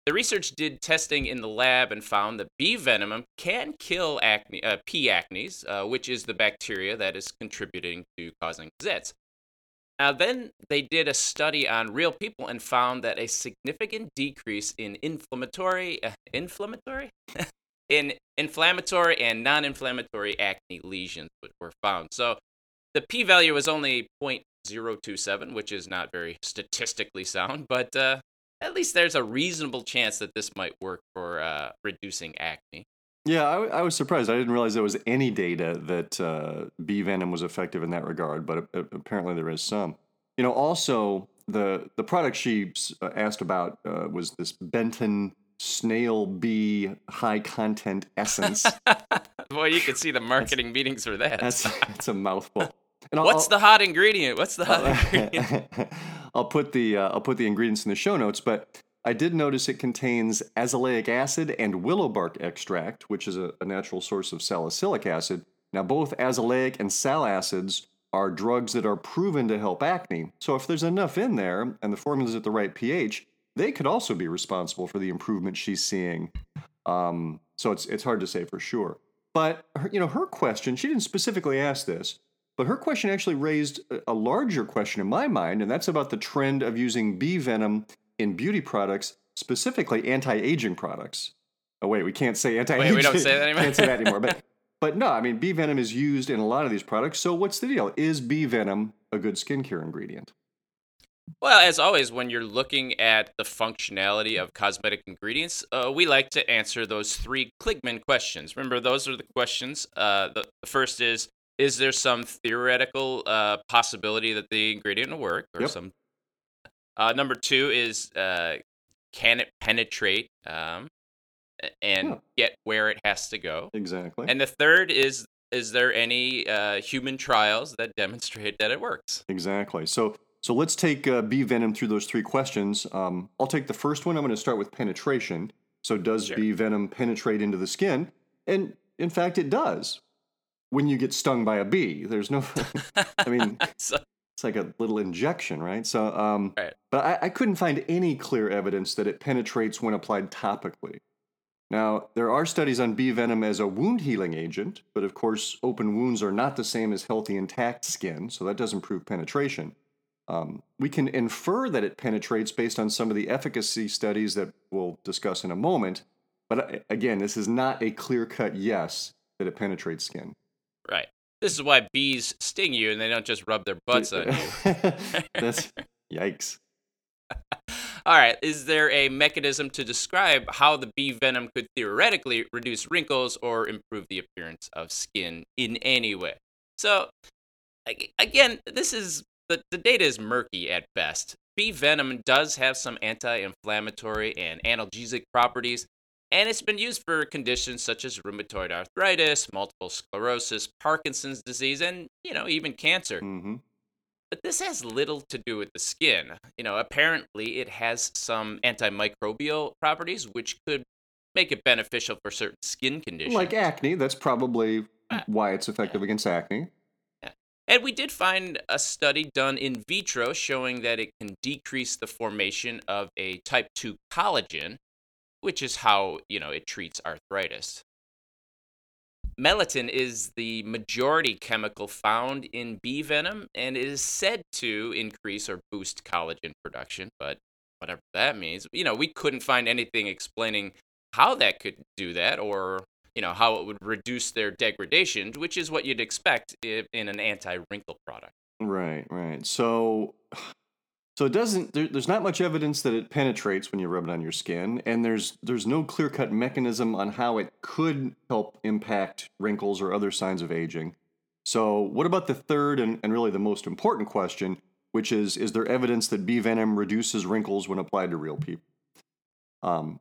The 0.06 0.14
research 0.14 0.52
did 0.52 0.80
testing 0.80 1.26
in 1.26 1.42
the 1.42 1.50
lab 1.50 1.92
and 1.92 2.02
found 2.02 2.40
that 2.40 2.48
bee 2.58 2.78
venom 2.78 3.26
can 3.38 3.74
kill 3.78 4.22
acne, 4.24 4.64
uh, 4.64 4.78
P. 4.86 5.10
acnes, 5.10 5.66
uh, 5.68 5.86
which 5.86 6.08
is 6.08 6.24
the 6.24 6.34
bacteria 6.34 6.96
that 6.96 7.18
is 7.18 7.34
contributing 7.42 8.06
to 8.18 8.32
causing 8.42 8.70
zits. 8.82 9.12
Now, 10.00 10.14
then 10.14 10.52
they 10.70 10.82
did 10.82 11.10
a 11.10 11.14
study 11.14 11.68
on 11.68 11.94
real 11.94 12.14
people 12.14 12.48
and 12.48 12.64
found 12.64 13.04
that 13.04 13.20
a 13.20 13.28
significant 13.28 14.12
decrease 14.16 14.74
in 14.78 14.98
inflammatory, 15.02 16.02
uh, 16.02 16.12
inflammatory, 16.32 17.10
in 17.90 18.14
inflammatory 18.38 19.22
and 19.22 19.44
non-inflammatory 19.44 20.40
acne 20.40 20.82
lesions 20.84 21.30
were 21.60 21.72
found. 21.82 22.10
So, 22.12 22.38
the 22.94 23.02
p-value 23.02 23.54
was 23.54 23.68
only 23.68 24.08
0.027, 24.22 25.54
which 25.54 25.72
is 25.72 25.88
not 25.88 26.12
very 26.12 26.38
statistically 26.44 27.24
sound, 27.24 27.66
but 27.68 27.96
uh, 27.96 28.20
at 28.62 28.74
least 28.74 28.94
there's 28.94 29.16
a 29.16 29.24
reasonable 29.24 29.84
chance 29.84 30.20
that 30.20 30.32
this 30.36 30.56
might 30.56 30.74
work 30.80 31.02
for 31.14 31.42
uh, 31.42 31.72
reducing 31.84 32.38
acne. 32.38 32.86
Yeah, 33.26 33.48
I, 33.48 33.66
I, 33.66 33.82
was 33.82 33.96
surprised. 33.96 34.30
I 34.30 34.38
didn't 34.38 34.52
realize 34.52 34.74
there 34.74 34.84
was 34.84 34.98
any 35.08 35.32
data 35.32 35.80
that 35.84 36.20
uh, 36.20 36.66
bee 36.84 37.02
venom 37.02 37.32
was 37.32 37.42
effective 37.42 37.82
in 37.82 37.90
that 37.92 38.06
regard, 38.06 38.46
but 38.46 38.68
apparently 38.74 39.34
there 39.34 39.50
is 39.50 39.62
some. 39.62 39.96
You 40.38 40.44
know, 40.44 40.52
also 40.52 41.30
the 41.48 41.90
the 41.96 42.04
product 42.04 42.36
she 42.36 42.74
uh, 43.02 43.12
asked 43.16 43.42
about 43.42 43.80
uh, 43.86 44.08
was 44.12 44.32
this 44.32 44.52
Benton 44.52 45.34
snail 45.64 46.26
bee 46.26 46.92
high 47.10 47.40
content 47.40 48.06
essence. 48.18 48.66
Boy, 49.50 49.68
you 49.68 49.80
could 49.80 49.98
see 49.98 50.12
the 50.12 50.20
marketing 50.20 50.68
that's, 50.68 50.76
meetings 50.76 51.04
for 51.06 51.18
that. 51.18 51.40
That's, 51.40 51.64
that's 51.88 52.08
a 52.08 52.14
mouthful. 52.14 52.70
And 53.12 53.22
What's 53.22 53.48
the 53.48 53.60
hot 53.60 53.82
ingredient? 53.82 54.38
What's 54.38 54.56
the 54.56 54.66
hot 54.66 54.86
ingredient? 55.14 55.68
I'll 56.36 56.46
put 56.46 56.72
the 56.72 56.98
uh, 56.98 57.10
I'll 57.10 57.22
put 57.22 57.38
the 57.38 57.48
ingredients 57.48 57.86
in 57.86 57.90
the 57.90 57.96
show 57.96 58.18
notes, 58.18 58.40
but 58.40 58.82
I 59.06 59.14
did 59.14 59.34
notice 59.36 59.70
it 59.70 59.80
contains 59.80 60.42
azelaic 60.56 61.10
acid 61.10 61.56
and 61.60 61.84
willow 61.84 62.10
bark 62.10 62.38
extract, 62.40 63.10
which 63.10 63.28
is 63.28 63.38
a, 63.38 63.54
a 63.62 63.66
natural 63.66 64.02
source 64.02 64.32
of 64.32 64.42
salicylic 64.42 65.06
acid. 65.06 65.46
Now, 65.74 65.84
both 65.84 66.16
azelaic 66.18 66.78
and 66.80 66.92
sal 66.92 67.26
acids 67.26 67.88
are 68.14 68.32
drugs 68.32 68.74
that 68.74 68.86
are 68.86 68.96
proven 68.96 69.48
to 69.50 69.60
help 69.60 69.84
acne. 69.84 70.32
So, 70.40 70.56
if 70.56 70.66
there's 70.66 70.84
enough 70.84 71.18
in 71.18 71.36
there 71.36 71.78
and 71.82 71.94
the 71.94 71.98
formula's 71.98 72.36
at 72.36 72.44
the 72.44 72.52
right 72.52 72.74
pH, 72.74 73.28
they 73.56 73.72
could 73.72 73.88
also 73.88 74.14
be 74.16 74.28
responsible 74.28 74.88
for 74.88 75.00
the 75.00 75.10
improvement 75.10 75.58
she's 75.58 75.84
seeing. 75.84 76.32
Um, 76.86 77.40
so 77.58 77.72
it's 77.72 77.86
it's 77.86 78.04
hard 78.04 78.20
to 78.20 78.28
say 78.28 78.46
for 78.46 78.60
sure. 78.60 78.98
But 79.34 79.66
her, 79.76 79.90
you 79.92 80.00
know, 80.00 80.08
her 80.08 80.26
question, 80.26 80.76
she 80.76 80.88
didn't 80.88 81.04
specifically 81.04 81.60
ask 81.60 81.86
this, 81.86 82.20
but 82.58 82.68
her 82.68 82.78
question 82.78 83.10
actually 83.10 83.36
raised 83.36 83.82
a 84.08 84.14
larger 84.14 84.64
question 84.64 85.02
in 85.02 85.08
my 85.08 85.28
mind, 85.28 85.62
and 85.62 85.72
that's 85.72 85.88
about 85.88 86.10
the 86.10 86.18
trend 86.18 86.62
of 86.62 86.78
using 86.78 87.18
bee 87.18 87.38
venom 87.38 87.86
in 88.20 88.36
beauty 88.36 88.62
products, 88.62 89.16
specifically 89.36 90.08
anti-aging 90.08 90.76
products. 90.76 91.34
Oh 91.82 91.88
wait, 91.88 92.04
we 92.04 92.12
can't 92.12 92.38
say 92.38 92.60
anti-aging. 92.60 92.90
Wait, 92.90 92.96
we 92.96 93.02
don't 93.02 93.18
say 93.18 93.36
that 93.36 93.44
anymore. 93.44 93.64
can't 93.64 93.76
say 93.76 93.86
that 93.86 94.00
anymore. 94.00 94.20
But 94.20 94.42
but 94.82 94.98
no, 94.98 95.08
I 95.08 95.22
mean 95.22 95.38
bee 95.38 95.52
venom 95.52 95.80
is 95.80 95.94
used 95.94 96.30
in 96.30 96.40
a 96.40 96.48
lot 96.48 96.66
of 96.66 96.72
these 96.72 96.84
products. 96.84 97.20
So 97.20 97.34
what's 97.34 97.60
the 97.60 97.68
deal? 97.68 97.92
Is 97.98 98.22
bee 98.22 98.46
venom 98.46 98.94
a 99.12 99.18
good 99.18 99.36
skincare 99.36 99.82
ingredient? 99.82 100.34
Well, 101.42 101.60
as 101.60 101.80
always, 101.80 102.12
when 102.12 102.30
you're 102.30 102.44
looking 102.44 103.00
at 103.00 103.32
the 103.38 103.44
functionality 103.44 104.42
of 104.42 104.54
cosmetic 104.54 105.04
ingredients, 105.08 105.66
uh, 105.72 105.92
we 105.94 106.06
like 106.06 106.30
to 106.32 106.50
answer 106.50 106.86
those 106.86 107.16
three 107.16 107.52
Kligman 107.62 108.04
questions. 108.06 108.56
Remember, 108.56 108.80
those 108.80 109.08
are 109.08 109.18
the 109.18 109.26
questions. 109.36 109.88
Uh, 109.96 110.30
the, 110.30 110.46
the, 110.62 110.68
first 110.68 111.02
is 111.02 111.30
Is 111.58 111.78
there 111.78 111.92
some 111.92 112.24
theoretical 112.24 113.24
uh, 113.26 113.58
possibility 113.68 114.34
that 114.34 114.50
the 114.50 114.74
ingredient 114.74 115.12
will 115.12 115.20
work? 115.20 115.48
Or 115.54 115.62
yep. 115.62 115.70
some. 115.70 115.92
Uh, 116.96 117.14
number 117.14 117.36
two 117.36 117.72
is 117.72 118.12
uh, 118.16 118.58
Can 119.12 119.40
it 119.40 119.50
penetrate 119.60 120.28
um, 120.48 120.88
and 121.82 122.10
yeah. 122.10 122.16
get 122.38 122.56
where 122.64 122.90
it 122.90 123.00
has 123.04 123.30
to 123.30 123.38
go? 123.38 123.70
Exactly. 123.74 124.28
And 124.30 124.40
the 124.40 124.48
third 124.48 124.92
is 124.92 125.26
Is 125.52 125.72
there 125.72 125.94
any 125.94 126.48
uh, 126.48 126.82
human 126.82 127.18
trials 127.18 127.76
that 127.78 127.96
demonstrate 127.96 128.58
that 128.60 128.72
it 128.72 128.80
works? 128.80 129.24
Exactly. 129.30 129.86
So 129.86 130.16
so 130.44 130.54
let's 130.54 130.76
take 130.76 131.08
uh, 131.08 131.22
bee 131.22 131.44
venom 131.44 131.74
through 131.74 131.88
those 131.88 132.06
three 132.06 132.22
questions. 132.22 132.86
Um, 132.92 133.30
I'll 133.40 133.48
take 133.48 133.68
the 133.68 133.74
first 133.74 134.06
one. 134.06 134.18
I'm 134.18 134.24
going 134.24 134.36
to 134.36 134.38
start 134.38 134.58
with 134.58 134.74
penetration. 134.74 135.54
So, 135.84 135.98
does 135.98 136.28
sure. 136.28 136.36
bee 136.36 136.52
venom 136.52 136.90
penetrate 136.90 137.42
into 137.42 137.58
the 137.58 137.66
skin? 137.66 138.12
And 138.46 138.76
in 139.00 139.10
fact, 139.10 139.38
it 139.38 139.50
does. 139.50 140.02
When 140.70 140.88
you 140.88 140.98
get 140.98 141.14
stung 141.14 141.46
by 141.46 141.58
a 141.58 141.66
bee, 141.66 142.04
there's 142.04 142.30
no. 142.30 142.44
I 143.18 143.30
mean, 143.30 143.58
so, 143.78 143.98
it's 144.36 144.44
like 144.44 144.58
a 144.58 144.74
little 144.80 144.98
injection, 144.98 145.64
right? 145.64 145.88
So, 145.88 146.14
um, 146.14 146.54
right. 146.58 146.74
but 146.92 147.06
I, 147.06 147.20
I 147.24 147.30
couldn't 147.30 147.56
find 147.56 147.86
any 147.88 148.16
clear 148.16 148.50
evidence 148.50 148.96
that 148.96 149.08
it 149.08 149.22
penetrates 149.22 149.82
when 149.82 149.94
applied 149.94 150.30
topically. 150.30 151.00
Now, 151.72 152.10
there 152.16 152.30
are 152.30 152.46
studies 152.46 152.82
on 152.82 152.96
bee 152.96 153.12
venom 153.12 153.46
as 153.46 153.62
a 153.62 153.68
wound 153.68 154.02
healing 154.02 154.34
agent, 154.34 154.82
but 154.94 155.06
of 155.06 155.14
course, 155.14 155.58
open 155.64 155.96
wounds 155.96 156.22
are 156.22 156.34
not 156.34 156.58
the 156.58 156.66
same 156.66 156.92
as 156.92 157.06
healthy, 157.06 157.38
intact 157.38 157.86
skin, 157.86 158.30
so 158.30 158.44
that 158.44 158.58
doesn't 158.58 158.82
prove 158.82 159.06
penetration. 159.06 159.74
Um, 160.34 160.64
we 160.80 160.90
can 160.90 161.08
infer 161.08 161.70
that 161.70 161.84
it 161.84 161.96
penetrates 161.96 162.52
based 162.52 162.80
on 162.80 162.90
some 162.90 163.12
of 163.12 163.16
the 163.16 163.30
efficacy 163.30 163.88
studies 163.88 164.34
that 164.34 164.52
we'll 164.72 164.98
discuss 165.04 165.44
in 165.44 165.52
a 165.52 165.56
moment. 165.56 166.04
But 166.50 166.60
uh, 166.60 166.80
again, 166.90 167.20
this 167.20 167.38
is 167.38 167.48
not 167.48 167.84
a 167.84 167.92
clear 167.92 168.26
cut 168.26 168.56
yes 168.56 169.12
that 169.38 169.48
it 169.48 169.56
penetrates 169.56 170.06
skin. 170.06 170.34
Right. 170.90 171.08
This 171.40 171.54
is 171.54 171.62
why 171.62 171.88
bees 171.94 172.34
sting 172.40 172.74
you 172.74 172.92
and 172.92 173.00
they 173.00 173.10
don't 173.10 173.26
just 173.26 173.48
rub 173.48 173.66
their 173.66 173.78
butts 173.86 174.12
on 174.12 174.28
you. 174.28 174.34
That's 175.36 175.72
yikes. 176.14 176.58
All 178.06 178.18
right. 178.18 178.38
Is 178.42 178.66
there 178.66 178.90
a 178.90 179.10
mechanism 179.10 179.70
to 179.72 179.84
describe 179.84 180.46
how 180.50 180.78
the 180.78 180.90
bee 180.96 181.12
venom 181.12 181.50
could 181.56 181.68
theoretically 181.76 182.46
reduce 182.52 182.90
wrinkles 182.90 183.38
or 183.42 183.68
improve 183.68 184.08
the 184.10 184.20
appearance 184.20 184.68
of 184.74 184.92
skin 184.92 185.44
in 185.58 185.78
any 185.78 186.16
way? 186.16 186.38
So, 186.80 187.10
again, 188.18 188.60
this 188.66 188.94
is 188.94 189.24
the, 189.50 189.62
the 189.72 189.78
data 189.78 190.04
is 190.06 190.20
murky 190.20 190.72
at 190.72 190.86
best. 190.96 191.36
Bee 191.56 191.72
venom 191.72 192.22
does 192.26 192.56
have 192.56 192.78
some 192.78 192.98
anti 193.02 193.38
inflammatory 193.38 194.36
and 194.38 194.62
analgesic 194.64 195.24
properties, 195.32 195.86
and 196.32 196.50
it's 196.50 196.64
been 196.64 196.80
used 196.80 197.04
for 197.06 197.26
conditions 197.26 197.84
such 197.84 198.06
as 198.06 198.20
rheumatoid 198.20 198.72
arthritis, 198.72 199.54
multiple 199.54 199.90
sclerosis, 199.90 200.68
Parkinson's 200.80 201.44
disease, 201.44 201.82
and, 201.82 202.08
you 202.24 202.34
know, 202.34 202.48
even 202.48 202.74
cancer. 202.74 203.20
Mm-hmm. 203.22 203.56
But 204.32 204.40
this 204.44 204.60
has 204.62 204.84
little 204.84 205.22
to 205.30 205.38
do 205.46 205.58
with 205.58 205.70
the 205.74 205.80
skin. 205.80 206.32
You 206.58 206.64
know, 206.64 206.78
apparently 206.78 207.60
it 207.60 207.70
has 207.70 208.12
some 208.16 208.60
antimicrobial 208.64 209.74
properties 209.80 210.24
which 210.34 210.58
could 210.66 210.82
make 211.36 211.52
it 211.52 211.64
beneficial 211.64 212.18
for 212.24 212.32
certain 212.32 212.58
skin 212.64 213.02
conditions. 213.02 213.36
Like 213.36 213.54
acne, 213.54 213.94
that's 213.94 214.16
probably 214.16 214.86
ah. 215.12 215.24
why 215.28 215.54
it's 215.54 215.70
effective 215.70 216.02
against 216.02 216.26
acne. 216.26 216.68
And 217.74 217.84
we 217.84 217.92
did 217.92 218.12
find 218.12 218.62
a 218.70 218.78
study 218.78 219.32
done 219.34 219.58
in 219.58 219.84
vitro 219.88 220.32
showing 220.32 220.84
that 220.84 221.00
it 221.00 221.10
can 221.20 221.34
decrease 221.42 221.96
the 221.96 222.06
formation 222.06 222.82
of 222.88 223.10
a 223.18 223.38
type 223.46 223.66
2 223.74 223.96
collagen, 224.12 224.76
which 225.42 225.64
is 225.64 225.78
how, 225.78 226.20
you 226.30 226.40
know, 226.40 226.52
it 226.52 226.68
treats 226.68 227.02
arthritis. 227.04 227.82
Melittin 229.42 229.90
is 229.90 230.34
the 230.36 230.62
majority 230.62 231.34
chemical 231.34 231.88
found 231.88 232.46
in 232.46 232.78
bee 232.84 233.02
venom 233.02 233.48
and 233.56 233.76
it 233.76 233.88
is 233.88 234.02
said 234.02 234.44
to 234.52 234.94
increase 234.96 235.50
or 235.50 235.60
boost 235.72 236.04
collagen 236.04 236.52
production, 236.64 237.10
but 237.20 237.40
whatever 237.80 238.02
that 238.14 238.38
means, 238.38 238.68
you 238.72 238.84
know, 238.84 238.94
we 238.94 239.08
couldn't 239.08 239.42
find 239.42 239.68
anything 239.68 240.06
explaining 240.06 240.74
how 241.14 241.34
that 241.34 241.60
could 241.60 241.78
do 241.98 242.14
that 242.14 242.38
or 242.38 242.84
you 243.16 243.22
know 243.22 243.34
how 243.34 243.56
it 243.56 243.66
would 243.66 243.78
reduce 243.82 244.32
their 244.32 244.52
degradation, 244.52 245.32
which 245.38 245.58
is 245.58 245.70
what 245.70 245.86
you'd 245.86 246.00
expect 246.00 246.56
in 246.64 246.86
an 246.94 247.20
anti-wrinkle 247.20 248.00
product. 248.06 248.34
Right, 248.60 249.06
right. 249.10 249.46
So, 249.46 250.16
so 251.18 251.26
it 251.26 251.32
doesn't. 251.32 251.74
There, 251.74 251.88
there's 251.88 252.08
not 252.08 252.24
much 252.24 252.42
evidence 252.42 252.82
that 252.82 252.94
it 252.94 253.10
penetrates 253.10 253.72
when 253.72 253.80
you 253.80 253.88
rub 253.88 254.06
it 254.06 254.10
on 254.10 254.22
your 254.22 254.32
skin, 254.32 254.82
and 254.86 255.04
there's 255.04 255.38
there's 255.44 255.68
no 255.68 255.84
clear-cut 255.84 256.32
mechanism 256.32 256.96
on 256.96 257.12
how 257.12 257.38
it 257.38 257.54
could 257.62 258.16
help 258.30 258.58
impact 258.64 259.30
wrinkles 259.40 259.82
or 259.82 259.94
other 259.94 260.12
signs 260.12 260.42
of 260.42 260.52
aging. 260.52 260.96
So, 261.46 261.82
what 261.82 262.06
about 262.06 262.28
the 262.28 262.34
third 262.34 262.80
and, 262.80 263.00
and 263.04 263.12
really 263.12 263.32
the 263.32 263.40
most 263.40 263.68
important 263.68 264.10
question, 264.10 264.58
which 264.92 265.12
is: 265.12 265.38
Is 265.38 265.52
there 265.52 265.68
evidence 265.68 266.08
that 266.08 266.26
bee 266.26 266.40
venom 266.40 266.80
reduces 266.80 267.26
wrinkles 267.26 267.68
when 267.68 267.80
applied 267.80 268.12
to 268.12 268.18
real 268.18 268.38
people? 268.38 268.64
Um, 269.62 270.00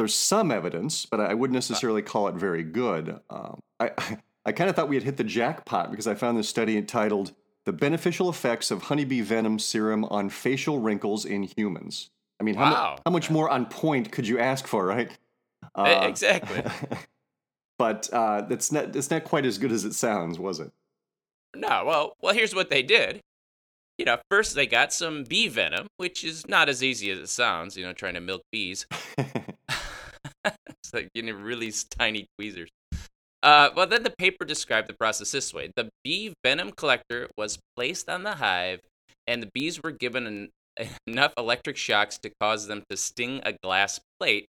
there's 0.00 0.14
some 0.14 0.50
evidence, 0.50 1.04
but 1.04 1.20
I 1.20 1.34
wouldn't 1.34 1.54
necessarily 1.54 2.00
call 2.00 2.26
it 2.28 2.34
very 2.34 2.62
good. 2.62 3.20
Um, 3.28 3.60
I, 3.78 3.90
I 4.46 4.52
kind 4.52 4.70
of 4.70 4.74
thought 4.74 4.88
we 4.88 4.96
had 4.96 5.02
hit 5.02 5.18
the 5.18 5.24
jackpot 5.24 5.90
because 5.90 6.06
I 6.06 6.14
found 6.14 6.38
this 6.38 6.48
study 6.48 6.78
entitled 6.78 7.32
The 7.66 7.74
Beneficial 7.74 8.30
Effects 8.30 8.70
of 8.70 8.84
Honeybee 8.84 9.20
Venom 9.20 9.58
Serum 9.58 10.06
on 10.06 10.30
Facial 10.30 10.78
Wrinkles 10.78 11.26
in 11.26 11.42
Humans. 11.42 12.08
I 12.40 12.44
mean, 12.44 12.54
how, 12.54 12.72
wow. 12.72 12.94
mu- 12.96 13.02
how 13.04 13.12
much 13.12 13.30
more 13.30 13.50
on 13.50 13.66
point 13.66 14.10
could 14.10 14.26
you 14.26 14.38
ask 14.38 14.66
for, 14.66 14.86
right? 14.86 15.10
Uh, 15.74 16.06
exactly. 16.08 16.62
but 17.78 18.08
uh, 18.10 18.46
it's, 18.48 18.72
not, 18.72 18.96
it's 18.96 19.10
not 19.10 19.24
quite 19.24 19.44
as 19.44 19.58
good 19.58 19.70
as 19.70 19.84
it 19.84 19.92
sounds, 19.92 20.38
was 20.38 20.60
it? 20.60 20.72
No, 21.54 21.84
well, 21.84 22.16
well, 22.22 22.32
here's 22.32 22.54
what 22.54 22.70
they 22.70 22.82
did. 22.82 23.20
You 23.98 24.06
know, 24.06 24.16
first 24.30 24.54
they 24.54 24.66
got 24.66 24.94
some 24.94 25.24
bee 25.24 25.48
venom, 25.48 25.88
which 25.98 26.24
is 26.24 26.48
not 26.48 26.70
as 26.70 26.82
easy 26.82 27.10
as 27.10 27.18
it 27.18 27.28
sounds. 27.28 27.76
You 27.76 27.84
know, 27.84 27.92
trying 27.92 28.14
to 28.14 28.20
milk 28.20 28.40
bees. 28.50 28.86
it's 30.92 30.94
like 31.02 31.10
you 31.14 31.22
know 31.22 31.32
really 31.32 31.72
tiny 31.98 32.26
tweezers. 32.38 32.68
Uh, 33.42 33.70
well, 33.74 33.86
then 33.86 34.02
the 34.02 34.14
paper 34.18 34.44
described 34.44 34.88
the 34.88 34.94
process 34.94 35.32
this 35.32 35.54
way: 35.54 35.70
the 35.76 35.88
bee 36.04 36.34
venom 36.44 36.72
collector 36.72 37.28
was 37.36 37.58
placed 37.76 38.08
on 38.08 38.22
the 38.22 38.36
hive, 38.36 38.80
and 39.26 39.42
the 39.42 39.50
bees 39.54 39.82
were 39.82 39.92
given 39.92 40.26
an, 40.26 40.88
enough 41.06 41.32
electric 41.38 41.76
shocks 41.76 42.18
to 42.18 42.30
cause 42.40 42.66
them 42.66 42.82
to 42.90 42.96
sting 42.96 43.40
a 43.44 43.52
glass 43.62 44.00
plate, 44.18 44.46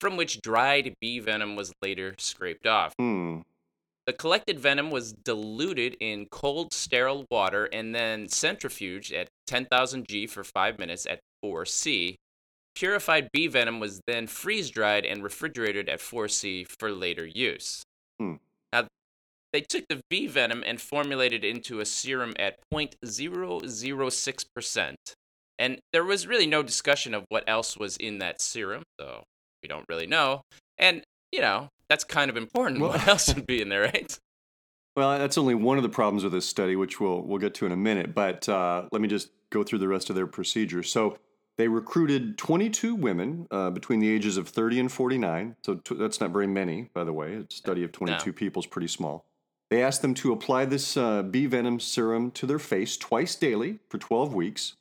from 0.00 0.16
which 0.16 0.40
dried 0.40 0.94
bee 1.00 1.18
venom 1.18 1.56
was 1.56 1.72
later 1.82 2.14
scraped 2.18 2.66
off. 2.66 2.94
Hmm. 2.98 3.40
The 4.04 4.12
collected 4.12 4.58
venom 4.58 4.90
was 4.90 5.12
diluted 5.12 5.96
in 6.00 6.26
cold, 6.26 6.72
sterile 6.72 7.24
water 7.30 7.66
and 7.66 7.94
then 7.94 8.26
centrifuged 8.26 9.16
at 9.16 9.28
10,000 9.46 10.08
G 10.08 10.26
for 10.26 10.42
five 10.42 10.76
minutes 10.76 11.06
at 11.06 11.20
4 11.40 11.64
C. 11.66 12.16
Purified 12.74 13.28
bee 13.32 13.48
venom 13.48 13.80
was 13.80 14.00
then 14.06 14.26
freeze 14.26 14.70
dried 14.70 15.04
and 15.04 15.22
refrigerated 15.22 15.88
at 15.88 16.00
4 16.00 16.28
C 16.28 16.64
for 16.64 16.90
later 16.90 17.26
use. 17.26 17.82
Hmm. 18.18 18.36
Now, 18.72 18.86
they 19.52 19.60
took 19.60 19.86
the 19.88 20.00
bee 20.08 20.26
venom 20.26 20.62
and 20.66 20.80
formulated 20.80 21.44
it 21.44 21.54
into 21.54 21.80
a 21.80 21.86
serum 21.86 22.32
at 22.38 22.58
0.006%. 22.72 24.94
And 25.58 25.78
there 25.92 26.04
was 26.04 26.26
really 26.26 26.46
no 26.46 26.62
discussion 26.62 27.14
of 27.14 27.24
what 27.28 27.44
else 27.46 27.76
was 27.76 27.96
in 27.98 28.18
that 28.18 28.40
serum, 28.40 28.82
so 28.98 29.22
we 29.62 29.68
don't 29.68 29.84
really 29.88 30.06
know. 30.06 30.42
And, 30.78 31.02
you 31.30 31.40
know, 31.40 31.68
that's 31.88 32.04
kind 32.04 32.30
of 32.30 32.36
important. 32.36 32.80
Well- 32.80 32.90
what 32.90 33.06
else 33.06 33.32
would 33.34 33.46
be 33.46 33.60
in 33.60 33.68
there, 33.68 33.82
right? 33.82 34.18
Well, 34.94 35.18
that's 35.18 35.38
only 35.38 35.54
one 35.54 35.78
of 35.78 35.82
the 35.82 35.88
problems 35.88 36.22
with 36.22 36.34
this 36.34 36.46
study, 36.46 36.76
which 36.76 37.00
we'll 37.00 37.22
we'll 37.22 37.38
get 37.38 37.54
to 37.54 37.64
in 37.64 37.72
a 37.72 37.76
minute. 37.76 38.14
But 38.14 38.46
uh, 38.46 38.88
let 38.92 39.00
me 39.00 39.08
just 39.08 39.30
go 39.48 39.62
through 39.62 39.78
the 39.78 39.88
rest 39.88 40.10
of 40.10 40.16
their 40.16 40.26
procedure. 40.26 40.82
So 40.82 41.16
they 41.62 41.68
recruited 41.68 42.36
22 42.38 42.96
women 42.96 43.46
uh, 43.52 43.70
between 43.70 44.00
the 44.00 44.10
ages 44.10 44.36
of 44.36 44.48
30 44.48 44.80
and 44.80 44.90
49. 44.90 45.54
So 45.64 45.76
t- 45.76 45.94
that's 45.94 46.20
not 46.20 46.30
very 46.30 46.48
many, 46.48 46.88
by 46.92 47.04
the 47.04 47.12
way. 47.12 47.36
A 47.36 47.44
study 47.50 47.84
of 47.84 47.92
22 47.92 48.26
No. 48.26 48.32
people 48.32 48.60
is 48.60 48.66
pretty 48.66 48.88
small. 48.88 49.24
They 49.70 49.80
asked 49.80 50.02
them 50.02 50.12
to 50.14 50.32
apply 50.32 50.64
this 50.64 50.96
uh, 50.96 51.22
bee 51.22 51.46
venom 51.46 51.78
serum 51.78 52.32
to 52.32 52.46
their 52.46 52.58
face 52.58 52.96
twice 52.96 53.36
daily 53.36 53.78
for 53.88 53.98
12 53.98 54.34
weeks. 54.34 54.74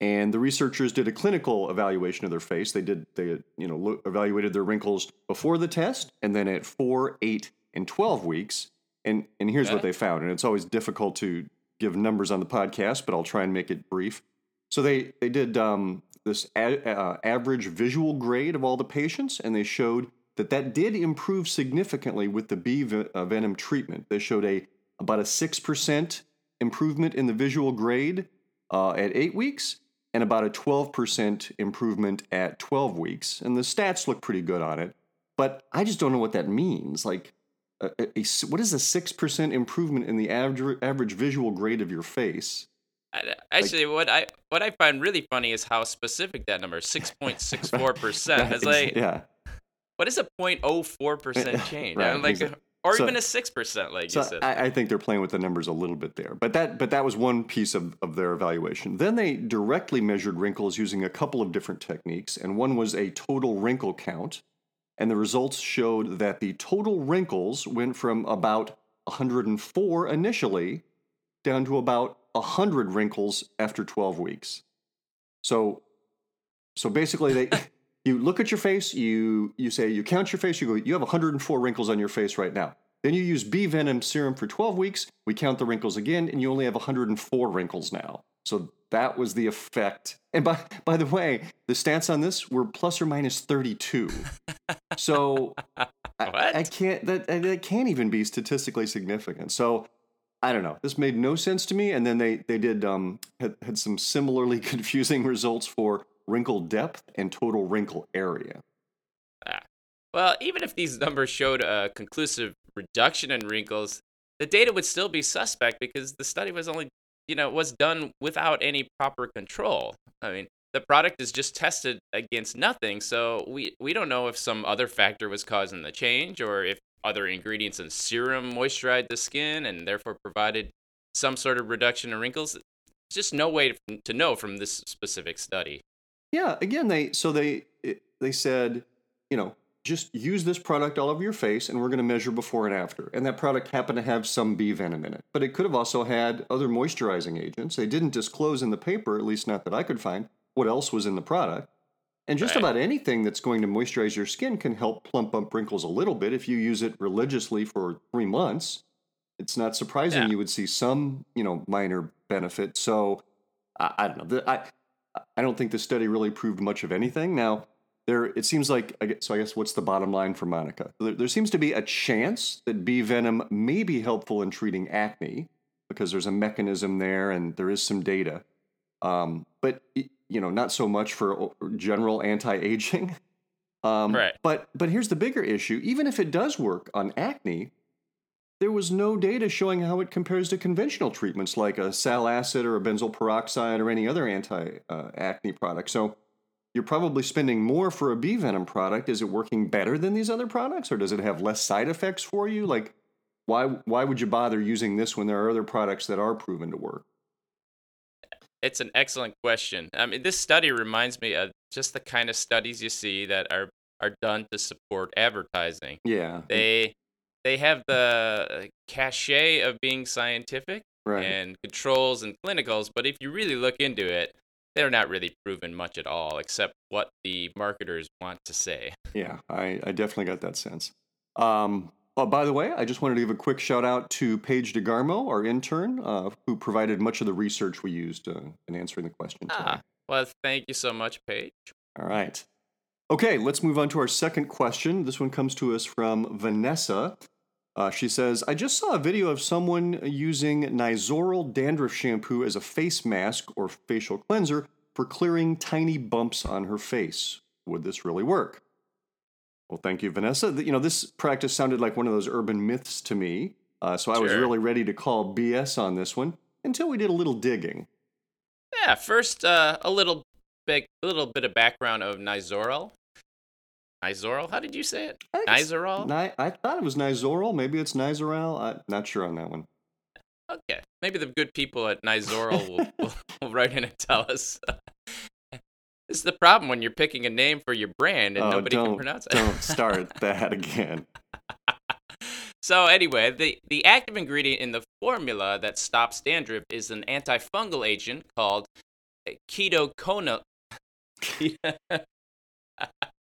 And 0.00 0.34
the 0.34 0.40
researchers 0.40 0.92
did 0.92 1.06
a 1.06 1.12
clinical 1.12 1.70
evaluation 1.70 2.24
of 2.24 2.32
their 2.32 2.40
face. 2.40 2.72
They 2.72 2.82
did 2.82 3.06
they 3.14 3.38
you 3.56 3.68
know 3.68 3.76
lo- 3.76 4.00
evaluated 4.04 4.52
their 4.52 4.64
wrinkles 4.64 5.08
before 5.28 5.56
the 5.56 5.68
test 5.68 6.10
and 6.20 6.34
then 6.34 6.48
at 6.48 6.66
4, 6.66 7.16
8 7.22 7.52
and 7.74 7.86
12 7.86 8.24
weeks. 8.24 8.72
And 9.04 9.26
and 9.38 9.48
here's 9.48 9.70
what 9.70 9.82
they 9.82 9.92
found. 9.92 10.22
And 10.22 10.32
it's 10.32 10.42
always 10.42 10.64
difficult 10.64 11.14
to 11.16 11.46
give 11.78 11.94
numbers 11.94 12.32
on 12.32 12.40
the 12.40 12.46
podcast, 12.46 13.06
but 13.06 13.14
I'll 13.14 13.22
try 13.22 13.44
and 13.44 13.52
make 13.52 13.70
it 13.70 13.88
brief. 13.88 14.20
So 14.72 14.80
they 14.80 15.12
they 15.20 15.28
did 15.28 15.58
um, 15.58 16.02
this 16.24 16.48
a, 16.56 16.82
uh, 16.88 17.18
average 17.22 17.66
visual 17.66 18.14
grade 18.14 18.54
of 18.54 18.64
all 18.64 18.78
the 18.78 18.84
patients, 18.84 19.38
and 19.38 19.54
they 19.54 19.64
showed 19.64 20.10
that 20.36 20.48
that 20.48 20.72
did 20.72 20.96
improve 20.96 21.46
significantly 21.46 22.26
with 22.26 22.48
the 22.48 22.56
bee 22.56 22.82
uh, 23.14 23.24
venom 23.26 23.54
treatment. 23.54 24.06
They 24.08 24.18
showed 24.18 24.46
a 24.46 24.66
about 24.98 25.18
a 25.18 25.26
six 25.26 25.60
percent 25.60 26.22
improvement 26.58 27.14
in 27.14 27.26
the 27.26 27.34
visual 27.34 27.72
grade 27.72 28.28
uh, 28.70 28.92
at 28.92 29.14
eight 29.14 29.34
weeks, 29.34 29.76
and 30.14 30.22
about 30.22 30.44
a 30.44 30.48
twelve 30.48 30.90
percent 30.90 31.50
improvement 31.58 32.22
at 32.32 32.58
twelve 32.58 32.98
weeks. 32.98 33.42
And 33.42 33.54
the 33.54 33.60
stats 33.60 34.08
look 34.08 34.22
pretty 34.22 34.40
good 34.40 34.62
on 34.62 34.78
it, 34.78 34.96
but 35.36 35.64
I 35.70 35.84
just 35.84 36.00
don't 36.00 36.12
know 36.12 36.18
what 36.18 36.32
that 36.32 36.48
means. 36.48 37.04
Like, 37.04 37.34
a, 37.82 37.90
a- 37.98 38.46
what 38.48 38.58
is 38.58 38.72
a 38.72 38.78
six 38.78 39.12
percent 39.12 39.52
improvement 39.52 40.08
in 40.08 40.16
the 40.16 40.30
average 40.30 40.78
average 40.80 41.12
visual 41.12 41.50
grade 41.50 41.82
of 41.82 41.90
your 41.90 42.02
face? 42.02 42.68
Actually, 43.50 43.86
what 43.86 44.08
I 44.08 44.26
what 44.48 44.62
I 44.62 44.70
find 44.70 45.00
really 45.00 45.26
funny 45.30 45.52
is 45.52 45.64
how 45.64 45.84
specific 45.84 46.46
that 46.46 46.60
number 46.60 46.80
six 46.80 47.10
point 47.10 47.40
six 47.40 47.68
four 47.68 47.92
percent. 47.92 48.52
is. 48.54 48.64
like, 48.64 48.96
yeah. 48.96 49.22
what 49.96 50.08
is 50.08 50.18
a 50.18 50.26
0.04 50.40 51.22
percent 51.22 51.64
change? 51.66 51.96
Right, 51.96 52.20
like, 52.20 52.30
exactly. 52.30 52.58
or 52.84 52.96
So- 52.96 53.04
even 53.04 53.16
a 53.16 53.22
six 53.22 53.50
percent, 53.50 53.92
like 53.92 54.10
So 54.10 54.20
you 54.20 54.26
said. 54.26 54.42
I, 54.42 54.64
I 54.64 54.70
think 54.70 54.88
they're 54.88 54.98
playing 54.98 55.20
with 55.20 55.30
the 55.30 55.38
numbers 55.38 55.66
a 55.68 55.72
little 55.72 55.96
bit 55.96 56.16
there, 56.16 56.34
but 56.40 56.54
that 56.54 56.78
but 56.78 56.90
that 56.90 57.04
was 57.04 57.16
one 57.16 57.44
piece 57.44 57.74
of, 57.74 57.96
of 58.00 58.16
their 58.16 58.32
evaluation. 58.32 58.96
Then 58.96 59.16
they 59.16 59.34
directly 59.36 60.00
measured 60.00 60.38
wrinkles 60.38 60.78
using 60.78 61.04
a 61.04 61.10
couple 61.10 61.42
of 61.42 61.52
different 61.52 61.80
techniques, 61.82 62.36
and 62.38 62.56
one 62.56 62.76
was 62.76 62.94
a 62.94 63.10
total 63.10 63.56
wrinkle 63.60 63.92
count, 63.92 64.42
and 64.96 65.10
the 65.10 65.16
results 65.16 65.58
showed 65.58 66.18
that 66.18 66.40
the 66.40 66.54
total 66.54 67.00
wrinkles 67.00 67.66
went 67.66 67.94
from 67.96 68.24
about 68.24 68.78
104 69.04 70.08
initially 70.08 70.82
down 71.44 71.64
to 71.66 71.76
about 71.76 72.18
100 72.32 72.92
wrinkles 72.92 73.44
after 73.58 73.84
12 73.84 74.18
weeks. 74.18 74.62
So 75.42 75.82
so 76.76 76.88
basically 76.88 77.32
they 77.32 77.50
you 78.04 78.18
look 78.18 78.40
at 78.40 78.50
your 78.50 78.58
face, 78.58 78.94
you 78.94 79.54
you 79.56 79.70
say 79.70 79.88
you 79.88 80.02
count 80.02 80.32
your 80.32 80.40
face, 80.40 80.60
you 80.60 80.66
go 80.66 80.74
you 80.74 80.92
have 80.92 81.02
104 81.02 81.60
wrinkles 81.60 81.88
on 81.88 81.98
your 81.98 82.08
face 82.08 82.38
right 82.38 82.52
now. 82.52 82.76
Then 83.02 83.14
you 83.14 83.22
use 83.22 83.42
bee 83.42 83.66
venom 83.66 84.00
serum 84.00 84.34
for 84.34 84.46
12 84.46 84.78
weeks, 84.78 85.06
we 85.26 85.34
count 85.34 85.58
the 85.58 85.64
wrinkles 85.64 85.96
again 85.96 86.28
and 86.28 86.40
you 86.40 86.50
only 86.50 86.64
have 86.64 86.74
104 86.74 87.48
wrinkles 87.50 87.92
now. 87.92 88.22
So 88.44 88.70
that 88.90 89.18
was 89.18 89.34
the 89.34 89.46
effect. 89.46 90.18
And 90.32 90.44
by 90.44 90.58
by 90.84 90.96
the 90.96 91.06
way, 91.06 91.42
the 91.66 91.74
stats 91.74 92.12
on 92.12 92.20
this 92.20 92.50
were 92.50 92.64
plus 92.64 93.00
or 93.00 93.06
minus 93.06 93.40
32. 93.40 94.10
So 94.96 95.54
I, 95.76 96.52
I 96.54 96.62
can't 96.62 97.04
that 97.06 97.26
that 97.26 97.62
can't 97.62 97.88
even 97.88 98.10
be 98.10 98.24
statistically 98.24 98.86
significant. 98.86 99.50
So 99.52 99.86
I 100.42 100.52
don't 100.52 100.62
know. 100.62 100.78
This 100.82 100.98
made 100.98 101.16
no 101.16 101.36
sense 101.36 101.64
to 101.66 101.74
me. 101.74 101.92
And 101.92 102.06
then 102.06 102.18
they 102.18 102.36
they 102.48 102.58
did 102.58 102.84
um 102.84 103.20
had, 103.40 103.56
had 103.62 103.78
some 103.78 103.98
similarly 103.98 104.60
confusing 104.72 105.24
results 105.24 105.66
for 105.66 106.06
wrinkle 106.26 106.60
depth 106.60 107.02
and 107.14 107.30
total 107.30 107.66
wrinkle 107.66 108.06
area. 108.14 108.60
Well, 110.14 110.36
even 110.40 110.62
if 110.62 110.74
these 110.74 110.98
numbers 110.98 111.30
showed 111.30 111.62
a 111.62 111.90
conclusive 111.94 112.54
reduction 112.76 113.30
in 113.30 113.46
wrinkles, 113.46 114.00
the 114.38 114.46
data 114.46 114.72
would 114.72 114.84
still 114.84 115.08
be 115.08 115.22
suspect 115.22 115.78
because 115.80 116.14
the 116.14 116.24
study 116.24 116.52
was 116.52 116.68
only, 116.68 116.88
you 117.28 117.34
know, 117.34 117.48
was 117.48 117.72
done 117.72 118.10
without 118.20 118.62
any 118.62 118.88
proper 118.98 119.26
control. 119.34 119.94
I 120.20 120.32
mean, 120.32 120.48
the 120.74 120.80
product 120.80 121.20
is 121.20 121.32
just 121.32 121.56
tested 121.56 121.98
against 122.12 122.56
nothing, 122.56 123.00
so 123.00 123.44
we 123.48 123.74
we 123.80 123.92
don't 123.92 124.08
know 124.08 124.28
if 124.28 124.36
some 124.36 124.64
other 124.64 124.88
factor 124.88 125.28
was 125.28 125.44
causing 125.44 125.82
the 125.82 125.92
change 125.92 126.40
or 126.40 126.64
if 126.64 126.78
other 127.04 127.26
ingredients 127.26 127.80
in 127.80 127.90
serum 127.90 128.52
moisturized 128.52 129.08
the 129.08 129.16
skin 129.16 129.66
and 129.66 129.86
therefore 129.86 130.16
provided 130.22 130.70
some 131.14 131.36
sort 131.36 131.58
of 131.58 131.68
reduction 131.68 132.12
in 132.12 132.18
wrinkles. 132.18 132.52
There's 132.52 132.62
just 133.10 133.34
no 133.34 133.48
way 133.48 133.72
to, 133.88 133.98
to 134.04 134.12
know 134.12 134.34
from 134.36 134.56
this 134.56 134.78
specific 134.86 135.38
study. 135.38 135.80
Yeah, 136.30 136.56
again 136.62 136.88
they 136.88 137.12
so 137.12 137.32
they 137.32 137.66
they 138.20 138.32
said, 138.32 138.84
you 139.30 139.36
know, 139.36 139.54
just 139.84 140.14
use 140.14 140.44
this 140.44 140.58
product 140.58 140.98
all 140.98 141.10
over 141.10 141.22
your 141.22 141.32
face 141.32 141.68
and 141.68 141.80
we're 141.80 141.88
going 141.88 141.98
to 141.98 142.04
measure 142.04 142.30
before 142.30 142.66
and 142.66 142.74
after. 142.74 143.10
And 143.12 143.26
that 143.26 143.36
product 143.36 143.68
happened 143.68 143.96
to 143.96 144.02
have 144.02 144.26
some 144.26 144.54
bee 144.54 144.72
venom 144.72 145.04
in 145.04 145.12
it. 145.12 145.24
But 145.32 145.42
it 145.42 145.48
could 145.48 145.64
have 145.64 145.74
also 145.74 146.04
had 146.04 146.46
other 146.48 146.68
moisturizing 146.68 147.40
agents. 147.40 147.76
They 147.76 147.86
didn't 147.86 148.10
disclose 148.10 148.62
in 148.62 148.70
the 148.70 148.76
paper, 148.76 149.16
at 149.16 149.24
least 149.24 149.48
not 149.48 149.64
that 149.64 149.74
I 149.74 149.82
could 149.82 150.00
find, 150.00 150.28
what 150.54 150.68
else 150.68 150.92
was 150.92 151.04
in 151.04 151.16
the 151.16 151.22
product. 151.22 151.68
And 152.28 152.38
just 152.38 152.54
Right. 152.54 152.62
about 152.62 152.76
anything 152.76 153.22
that's 153.24 153.40
going 153.40 153.62
to 153.62 153.68
moisturize 153.68 154.14
your 154.14 154.26
skin 154.26 154.56
can 154.56 154.74
help 154.74 155.04
plump 155.04 155.34
up 155.34 155.52
wrinkles 155.52 155.84
a 155.84 155.88
little 155.88 156.14
bit 156.14 156.32
if 156.32 156.48
you 156.48 156.56
use 156.56 156.82
it 156.82 156.94
religiously 157.00 157.64
for 157.64 158.00
3 158.12 158.26
months. 158.26 158.84
It's 159.38 159.56
not 159.56 159.74
surprising 159.76 160.22
Yeah. 160.22 160.28
you 160.28 160.38
would 160.38 160.50
see 160.50 160.66
some, 160.66 161.24
you 161.34 161.42
know, 161.42 161.64
minor 161.66 162.12
benefit. 162.28 162.76
So 162.76 163.22
I, 163.80 163.92
I 163.98 164.08
don't 164.08 164.18
know. 164.18 164.24
The, 164.24 164.48
I 164.50 164.64
I 165.36 165.42
don't 165.42 165.58
think 165.58 165.72
the 165.72 165.78
study 165.78 166.08
really 166.08 166.30
proved 166.30 166.60
much 166.60 166.84
of 166.84 166.92
anything. 166.92 167.34
Now, 167.34 167.66
there 168.06 168.26
it 168.26 168.44
seems 168.46 168.70
like 168.70 168.96
I 169.00 169.06
guess- 169.06 169.26
so. 169.26 169.34
I 169.34 169.38
guess 169.38 169.54
what's 169.56 169.72
the 169.72 169.82
bottom 169.82 170.12
line 170.12 170.34
for 170.34 170.46
Monika? 170.46 170.92
There, 171.00 171.12
there 171.14 171.28
seems 171.28 171.50
to 171.50 171.58
be 171.58 171.72
a 171.72 171.82
chance 171.82 172.62
that 172.66 172.84
bee 172.84 173.02
venom 173.02 173.42
may 173.50 173.82
be 173.82 174.00
helpful 174.00 174.42
in 174.42 174.50
treating 174.50 174.88
acne 174.88 175.48
because 175.88 176.10
there's 176.12 176.26
a 176.26 176.32
mechanism 176.32 176.98
there 176.98 177.30
and 177.32 177.54
there 177.56 177.68
is 177.68 177.82
some 177.82 178.02
data. 178.02 178.44
Um, 179.02 179.44
but 179.60 179.82
you 180.32 180.40
know, 180.40 180.50
not 180.50 180.72
so 180.72 180.88
much 180.88 181.14
for 181.14 181.50
general 181.76 182.22
anti-aging. 182.22 183.16
Um, 183.84 184.14
Right. 184.14 184.34
But 184.44 184.68
but 184.76 184.90
here's 184.90 185.08
the 185.08 185.16
bigger 185.16 185.42
issue: 185.42 185.80
even 185.82 186.06
if 186.06 186.20
it 186.20 186.30
does 186.30 186.56
work 186.56 186.88
on 186.94 187.12
acne, 187.16 187.72
there 188.60 188.70
was 188.70 188.92
no 188.92 189.16
data 189.16 189.48
showing 189.48 189.80
how 189.80 189.98
it 189.98 190.08
compares 190.08 190.48
to 190.50 190.56
conventional 190.56 191.10
treatments 191.10 191.56
like 191.56 191.78
a 191.78 191.92
sal 191.92 192.28
acid 192.28 192.64
or 192.64 192.76
a 192.76 192.80
benzoyl 192.80 193.12
peroxide 193.12 193.80
or 193.80 193.90
any 193.90 194.06
other 194.06 194.28
anti-acne 194.28 195.52
product. 195.54 195.90
So 195.90 196.16
you're 196.74 196.84
probably 196.84 197.24
spending 197.24 197.60
more 197.60 197.90
for 197.90 198.12
a 198.12 198.16
bee 198.16 198.36
venom 198.36 198.64
product. 198.66 199.08
Is 199.08 199.20
it 199.20 199.28
working 199.28 199.66
better 199.66 199.98
than 199.98 200.14
these 200.14 200.30
other 200.30 200.46
products, 200.46 200.92
or 200.92 200.96
does 200.96 201.10
it 201.10 201.18
have 201.18 201.42
less 201.42 201.60
side 201.60 201.88
effects 201.88 202.22
for 202.22 202.46
you? 202.46 202.66
Like, 202.66 202.94
why 203.46 203.64
why 203.84 204.04
would 204.04 204.20
you 204.20 204.28
bother 204.28 204.60
using 204.60 204.96
this 204.96 205.16
when 205.16 205.26
there 205.26 205.44
are 205.44 205.50
other 205.50 205.64
products 205.64 206.06
that 206.06 206.20
are 206.20 206.36
proven 206.36 206.70
to 206.70 206.76
work? 206.76 207.04
It's 208.62 208.80
an 208.80 208.90
excellent 208.94 209.34
question. 209.42 209.88
I 209.92 210.06
mean, 210.06 210.22
this 210.22 210.38
study 210.38 210.70
reminds 210.70 211.20
me 211.20 211.34
of 211.34 211.50
just 211.72 211.92
the 211.94 212.00
kind 212.00 212.30
of 212.30 212.36
studies 212.36 212.82
you 212.82 212.88
see 212.90 213.26
that 213.26 213.52
are 213.52 213.68
are 214.00 214.14
done 214.20 214.46
to 214.50 214.58
support 214.58 215.12
advertising. 215.16 215.98
Yeah, 216.04 216.42
They 216.48 216.94
they 217.44 217.56
have 217.58 217.82
the 217.88 218.46
uh, 218.50 218.62
cachet 218.88 219.60
of 219.60 219.78
being 219.80 220.06
scientific 220.06 220.82
Right. 221.04 221.24
and 221.24 221.56
controls 221.64 222.22
and 222.22 222.36
clinicals, 222.46 222.88
but 222.94 223.06
if 223.06 223.16
you 223.20 223.32
really 223.32 223.56
look 223.56 223.74
into 223.80 224.06
it, 224.06 224.36
they're 224.76 224.88
not 224.90 225.08
really 225.08 225.34
proven 225.44 225.74
much 225.74 225.98
at 225.98 226.06
all, 226.06 226.38
except 226.38 226.74
what 226.90 227.08
the 227.24 227.50
marketers 227.56 228.06
want 228.20 228.38
to 228.44 228.54
say. 228.54 228.94
Yeah, 229.12 229.38
I, 229.50 229.80
I 229.82 229.90
definitely 229.90 230.26
got 230.26 230.40
that 230.42 230.54
sense. 230.56 230.92
Um, 231.34 231.90
oh, 232.16 232.26
by 232.26 232.44
the 232.44 232.52
way, 232.52 232.72
I 232.72 232.84
just 232.84 233.02
wanted 233.02 233.16
to 233.16 233.20
give 233.20 233.30
a 233.30 233.34
quick 233.34 233.58
shout 233.58 233.84
out 233.84 234.10
to 234.10 234.38
Paige 234.38 234.72
DeGarmo, 234.72 235.28
our 235.28 235.44
intern, 235.44 236.00
uh, 236.00 236.30
who 236.46 236.56
provided 236.56 237.00
much 237.00 237.20
of 237.20 237.26
the 237.26 237.32
research 237.32 237.82
we 237.82 237.90
used 237.90 238.28
uh, 238.28 238.40
in 238.68 238.76
answering 238.76 239.04
the 239.04 239.10
question. 239.10 239.48
today. 239.48 239.54
Ah, 239.58 239.80
well, 240.08 240.26
thank 240.42 240.64
you 240.68 240.74
so 240.74 240.92
much, 240.92 241.24
Paige. 241.26 241.52
All 241.98 242.06
right. 242.06 242.42
Okay, 243.10 243.36
let's 243.36 243.62
move 243.62 243.78
on 243.78 243.88
to 243.90 243.98
our 243.98 244.08
second 244.08 244.46
question. 244.46 245.04
This 245.04 245.20
one 245.20 245.30
comes 245.30 245.54
to 245.56 245.74
us 245.74 245.84
from 245.84 246.38
Vanessa. 246.38 247.16
Uh, 247.74 247.90
she 247.90 248.08
says, 248.08 248.44
I 248.46 248.54
just 248.54 248.78
saw 248.78 248.92
a 248.92 248.98
video 248.98 249.28
of 249.28 249.40
someone 249.40 249.98
using 250.02 250.64
Nizoral 250.64 251.52
dandruff 251.52 251.92
shampoo 251.92 252.44
as 252.44 252.56
a 252.56 252.60
face 252.60 253.04
mask 253.04 253.50
or 253.56 253.68
facial 253.68 254.18
cleanser 254.18 254.66
for 254.94 255.04
clearing 255.04 255.56
tiny 255.56 255.96
bumps 255.96 256.44
on 256.44 256.64
her 256.64 256.78
face. 256.78 257.40
Would 257.66 257.82
this 257.82 258.04
really 258.04 258.22
work? 258.22 258.62
Well, 259.72 259.80
thank 259.82 260.02
you, 260.02 260.10
Vanessa. 260.10 260.50
You 260.50 260.70
know, 260.70 260.78
this 260.78 261.06
practice 261.06 261.54
sounded 261.54 261.80
like 261.80 261.96
one 261.96 262.06
of 262.06 262.12
those 262.12 262.28
urban 262.28 262.66
myths 262.66 263.00
to 263.00 263.14
me, 263.14 263.54
uh, 263.80 263.96
so 263.96 264.12
I 264.12 264.18
was 264.18 264.30
really 264.34 264.58
ready 264.58 264.84
to 264.84 264.92
call 264.92 265.34
BS 265.34 265.78
on 265.78 265.94
this 265.94 266.14
one 266.14 266.36
until 266.62 266.90
we 266.90 266.98
did 266.98 267.08
a 267.08 267.12
little 267.14 267.32
digging. 267.32 267.86
Yeah, 268.82 268.96
first, 268.96 269.46
uh, 269.46 269.78
a 269.80 269.90
little 269.90 270.24
bit, 270.66 270.84
a 271.02 271.06
little 271.06 271.24
bit 271.24 271.46
of 271.46 271.54
background 271.54 272.02
of 272.02 272.16
Nizoral. 272.16 272.90
Nizoral? 274.04 274.50
How 274.50 274.60
did 274.60 274.74
you 274.74 274.82
say 274.82 275.06
it? 275.06 275.24
I 275.32 275.38
think 275.38 275.48
it's 275.48 275.72
Nizoral? 275.72 276.06
Ni- 276.06 276.34
I 276.36 276.50
thought 276.50 276.76
it 276.76 276.84
was 276.84 276.96
Nizoral. 276.96 277.54
Maybe 277.54 277.80
it's 277.80 277.94
Nizoral. 277.94 278.60
I'm 278.60 278.82
not 278.88 279.06
sure 279.06 279.24
on 279.24 279.36
that 279.36 279.48
one. 279.48 279.64
Okay, 280.50 280.82
maybe 281.00 281.18
the 281.18 281.32
good 281.34 281.54
people 281.54 281.88
at 281.88 282.02
Nizoral 282.02 282.68
will, 282.68 282.92
will, 282.98 283.12
will 283.40 283.52
write 283.52 283.72
in 283.72 283.84
and 283.84 283.98
tell 283.98 284.26
us. 284.30 284.60
This 286.08 286.18
is 286.18 286.22
the 286.24 286.32
problem 286.32 286.68
when 286.68 286.82
you're 286.82 286.90
picking 286.90 287.26
a 287.26 287.30
name 287.30 287.60
for 287.64 287.72
your 287.72 287.90
brand 287.98 288.36
and 288.36 288.46
Oh, 288.46 288.50
nobody 288.50 288.76
can 288.76 288.96
pronounce 288.96 289.26
it. 289.26 289.32
Don't 289.32 289.62
start 289.62 290.12
that 290.20 290.52
again. 290.52 291.06
so 292.62 292.86
anyway, 292.86 293.30
the 293.30 293.58
the 293.68 293.84
active 293.84 294.16
ingredient 294.16 294.60
in 294.60 294.72
the 294.72 294.82
formula 295.00 295.58
that 295.60 295.78
stops 295.78 296.20
dandruff 296.20 296.64
is 296.70 296.90
an 296.90 297.04
antifungal 297.08 297.86
agent 297.86 298.24
called 298.36 298.66
ketoconazole. 299.50 300.42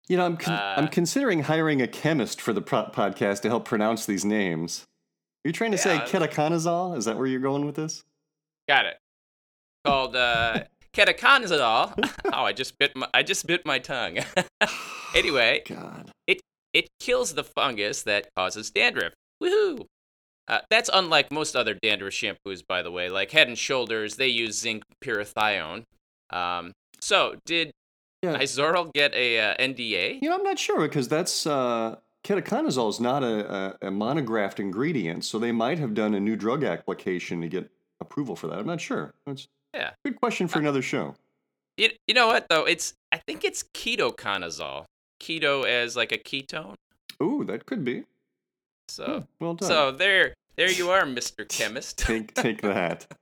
You 0.09 0.17
know, 0.17 0.27
I'm 0.27 0.37
con- 0.37 0.59
I'm 0.77 0.85
Uh, 0.87 0.89
considering 0.89 1.45
hiring 1.45 1.81
a 1.81 1.87
chemist 1.87 2.41
for 2.41 2.53
the 2.53 2.61
pro- 2.61 2.87
podcast 2.87 3.41
to 3.43 3.49
help 3.49 3.65
pronounce 3.65 4.05
these 4.05 4.25
names. 4.25 4.85
Are 5.45 5.49
you 5.49 5.53
trying 5.53 5.71
to 5.71 5.77
Yeah. 5.77 6.05
say 6.05 6.19
ketoconazole? 6.19 6.97
Is 6.97 7.05
that 7.05 7.17
where 7.17 7.27
you're 7.27 7.41
going 7.41 7.65
with 7.65 7.77
this? 7.77 8.03
Got 8.69 8.87
it. 8.87 8.99
Called 9.85 10.17
uh, 10.17 10.65
ketoconazole. 10.95 12.11
oh, 12.33 12.45
I 12.45 12.53
just 12.53 12.79
bit 12.79 12.95
my 12.97 13.09
I 13.15 13.23
just 13.23 13.47
bit 13.47 13.65
my 13.65 13.79
tongue. 13.79 14.19
anyway, 15.15 15.63
God. 15.69 16.11
it 16.73 16.89
kills 17.01 17.35
the 17.35 17.45
fungus 17.45 18.03
that 18.03 18.29
causes 18.37 18.71
dandruff. 18.71 19.13
Woohoo! 19.43 19.87
Uh, 20.49 20.61
that's 20.71 20.91
unlike 20.93 21.31
most 21.31 21.55
other 21.55 21.75
dandruff 21.83 22.13
shampoos, 22.13 22.63
by 22.67 22.83
the 22.83 22.91
way. 22.91 23.09
Like 23.09 23.31
Head 23.31 23.49
and 23.49 23.57
Shoulders, 23.57 24.17
they 24.17 24.29
use 24.29 24.59
zinc 24.59 24.83
pyrithione. 25.03 25.85
Um, 26.31 26.73
so, 27.01 27.37
did 27.47 27.73
Yeah. 28.23 28.37
Nizoral 28.37 28.93
get 28.93 29.15
a 29.15 29.39
uh, 29.39 29.57
NDA? 29.57 30.21
You 30.23 30.29
know, 30.29 30.37
I'm 30.37 30.43
not 30.43 30.59
sure 30.59 30.81
because 30.81 31.09
that's 31.09 31.47
uh, 31.47 31.97
ketoconazole 32.25 32.91
is 32.91 33.01
not 33.01 33.23
a, 33.23 33.77
a, 33.83 33.89
a 33.89 33.91
monographed 33.91 34.61
ingredient, 34.61 35.25
so 35.25 35.39
they 35.39 35.53
might 35.53 35.79
have 35.79 35.95
done 35.95 36.15
a 36.15 36.21
new 36.21 36.37
drug 36.37 36.65
application 36.65 37.41
to 37.41 37.49
get 37.49 37.71
approval 38.01 38.37
for 38.37 38.47
that. 38.49 38.59
I'm 38.59 38.67
not 38.67 38.81
sure. 38.81 39.15
That's 39.27 39.49
Yeah. 39.75 39.91
good 40.05 40.17
question 40.17 40.49
for 40.49 40.59
another 40.59 40.83
show. 40.83 41.15
You, 41.77 41.91
you 42.07 42.15
know 42.15 42.27
what 42.27 42.49
though? 42.49 42.65
It's 42.65 42.95
I 43.13 43.17
think 43.19 43.45
it's 43.45 43.63
ketoconazole. 43.63 44.85
Keto 45.21 45.65
as 45.67 45.97
like 45.97 46.13
a 46.13 46.19
ketone. 46.19 46.75
Ooh, 47.23 47.45
that 47.45 47.67
could 47.67 47.85
be. 47.85 48.05
So 48.89 49.05
Hmm, 49.05 49.45
well 49.45 49.55
done. 49.55 49.69
so 49.69 49.91
there 49.93 50.35
there 50.57 50.71
you 50.71 50.91
are, 50.91 51.03
Mr. 51.05 51.49
Chemist. 51.49 51.99
take 51.99 52.35
take 52.35 52.61
that. 52.63 53.07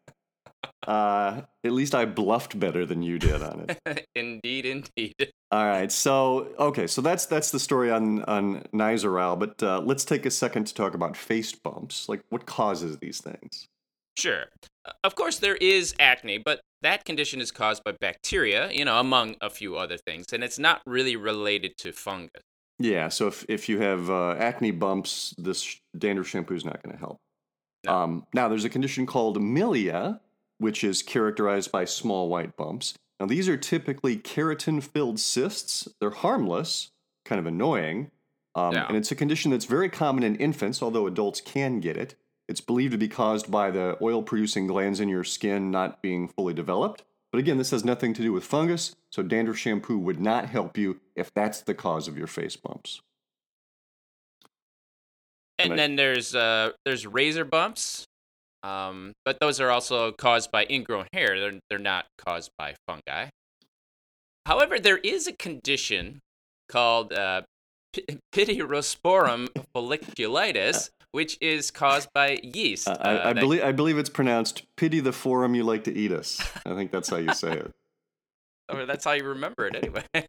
Uh, 0.86 1.42
at 1.64 1.72
least 1.72 1.94
I 1.94 2.04
bluffed 2.06 2.58
better 2.58 2.84
than 2.86 3.02
you 3.02 3.18
did 3.18 3.42
on 3.42 3.66
it. 3.68 4.06
indeed, 4.14 4.64
indeed. 4.66 5.30
All 5.50 5.64
right, 5.66 5.90
so 5.92 6.48
okay, 6.58 6.86
so 6.86 7.00
that's 7.02 7.26
that's 7.26 7.50
the 7.50 7.58
story 7.60 7.90
on 7.90 8.24
on 8.24 8.62
Nizoral, 8.72 9.38
but 9.38 9.62
uh, 9.62 9.80
let's 9.80 10.04
take 10.04 10.24
a 10.26 10.30
second 10.30 10.66
to 10.66 10.74
talk 10.74 10.94
about 10.94 11.16
face 11.16 11.52
bumps. 11.54 12.08
Like, 12.08 12.22
what 12.30 12.44
causes 12.46 12.98
these 12.98 13.20
things? 13.20 13.68
Sure. 14.20 14.44
Uh, 14.84 14.92
Of 15.04 15.14
course, 15.14 15.38
there 15.38 15.56
is 15.56 15.94
acne, 15.98 16.38
but 16.38 16.60
that 16.82 17.04
condition 17.04 17.40
is 17.40 17.50
caused 17.50 17.82
by 17.84 17.92
bacteria, 17.92 18.70
you 18.72 18.84
know, 18.84 18.98
among 19.00 19.36
a 19.40 19.50
few 19.50 19.76
other 19.76 19.96
things, 19.98 20.26
and 20.32 20.42
it's 20.44 20.58
not 20.58 20.80
really 20.86 21.16
related 21.16 21.72
to 21.78 21.92
fungus. 21.92 22.42
Yeah, 22.78 23.08
so 23.10 23.26
if 23.28 23.44
if 23.48 23.68
you 23.68 23.78
have 23.80 24.08
uh, 24.10 24.32
acne 24.38 24.70
bumps, 24.70 25.34
this 25.36 25.78
dandruff 25.96 26.28
shampoo 26.28 26.54
is 26.54 26.64
not 26.64 26.82
going 26.82 26.94
to 26.94 26.98
help. 26.98 27.18
No. 27.84 27.92
Um, 27.94 28.26
now, 28.34 28.48
there's 28.48 28.64
a 28.64 28.70
condition 28.70 29.06
called 29.06 29.36
milia, 29.38 30.20
which 30.58 30.82
is 30.84 31.02
characterized 31.02 31.70
by 31.72 31.84
small 31.84 32.28
white 32.28 32.56
bumps. 32.56 32.94
Now, 33.18 33.26
these 33.26 33.48
are 33.50 33.56
typically 33.58 34.16
keratin-filled 34.16 35.20
cysts. 35.20 35.88
They're 36.00 36.10
harmless, 36.10 36.90
kind 37.26 37.38
of 37.38 37.46
annoying, 37.46 38.10
um, 38.54 38.72
Yeah. 38.72 38.86
and 38.88 38.96
it's 38.96 39.12
a 39.12 39.14
condition 39.14 39.50
that's 39.50 39.66
very 39.66 39.90
common 39.90 40.22
in 40.24 40.36
infants, 40.36 40.82
although 40.82 41.06
adults 41.06 41.40
can 41.42 41.80
get 41.80 41.96
it. 41.98 42.14
It's 42.50 42.60
believed 42.60 42.90
to 42.90 42.98
be 42.98 43.06
caused 43.06 43.48
by 43.48 43.70
the 43.70 43.96
oil-producing 44.02 44.66
glands 44.66 44.98
in 44.98 45.08
your 45.08 45.22
skin 45.22 45.70
not 45.70 46.02
being 46.02 46.26
fully 46.26 46.52
developed. 46.52 47.04
But 47.30 47.38
again, 47.38 47.58
this 47.58 47.70
has 47.70 47.84
nothing 47.84 48.12
to 48.14 48.22
do 48.22 48.32
with 48.32 48.44
fungus, 48.44 48.96
so 49.12 49.22
dandruff 49.22 49.56
shampoo 49.56 49.96
would 49.98 50.18
not 50.18 50.46
help 50.46 50.76
you 50.76 50.98
if 51.14 51.32
that's 51.32 51.60
the 51.60 51.74
cause 51.74 52.08
of 52.08 52.18
your 52.18 52.26
face 52.26 52.56
bumps. 52.56 53.02
And 55.60 55.70
Right. 55.70 55.76
then 55.76 55.94
there's 55.94 56.34
uh 56.34 56.72
there's 56.84 57.06
razor 57.06 57.44
bumps, 57.44 58.04
um, 58.64 59.12
but 59.24 59.38
those 59.38 59.60
are 59.60 59.70
also 59.70 60.10
caused 60.10 60.50
by 60.50 60.66
ingrown 60.68 61.06
hair. 61.12 61.38
They're 61.38 61.60
they're 61.68 61.78
not 61.78 62.06
caused 62.18 62.50
by 62.58 62.74
fungi. 62.88 63.28
However, 64.46 64.80
there 64.80 64.98
is 64.98 65.28
a 65.28 65.32
condition 65.32 66.18
called 66.68 67.12
uh, 67.12 67.42
P- 67.92 68.06
Pityrosporum 68.34 69.48
folliculitis, 69.72 70.90
which 71.12 71.38
is 71.40 71.70
caused 71.70 72.08
by 72.14 72.38
yeast. 72.42 72.88
Uh, 72.88 72.96
I, 73.00 73.10
uh, 73.10 73.30
I 73.30 73.32
that- 73.32 73.40
believe 73.40 73.62
I 73.62 73.72
believe 73.72 73.98
it's 73.98 74.10
pronounced 74.10 74.64
"pity 74.76 75.00
the 75.00 75.12
forum 75.12 75.54
you 75.54 75.64
like 75.64 75.84
to 75.84 75.94
eat 75.94 76.12
us." 76.12 76.40
I 76.64 76.74
think 76.74 76.90
that's 76.90 77.08
how 77.08 77.16
you 77.16 77.32
say 77.34 77.52
it. 77.52 77.70
or 78.72 78.86
that's 78.86 79.04
how 79.04 79.12
you 79.12 79.24
remember 79.24 79.66
it 79.66 79.76
anyway. 79.76 80.04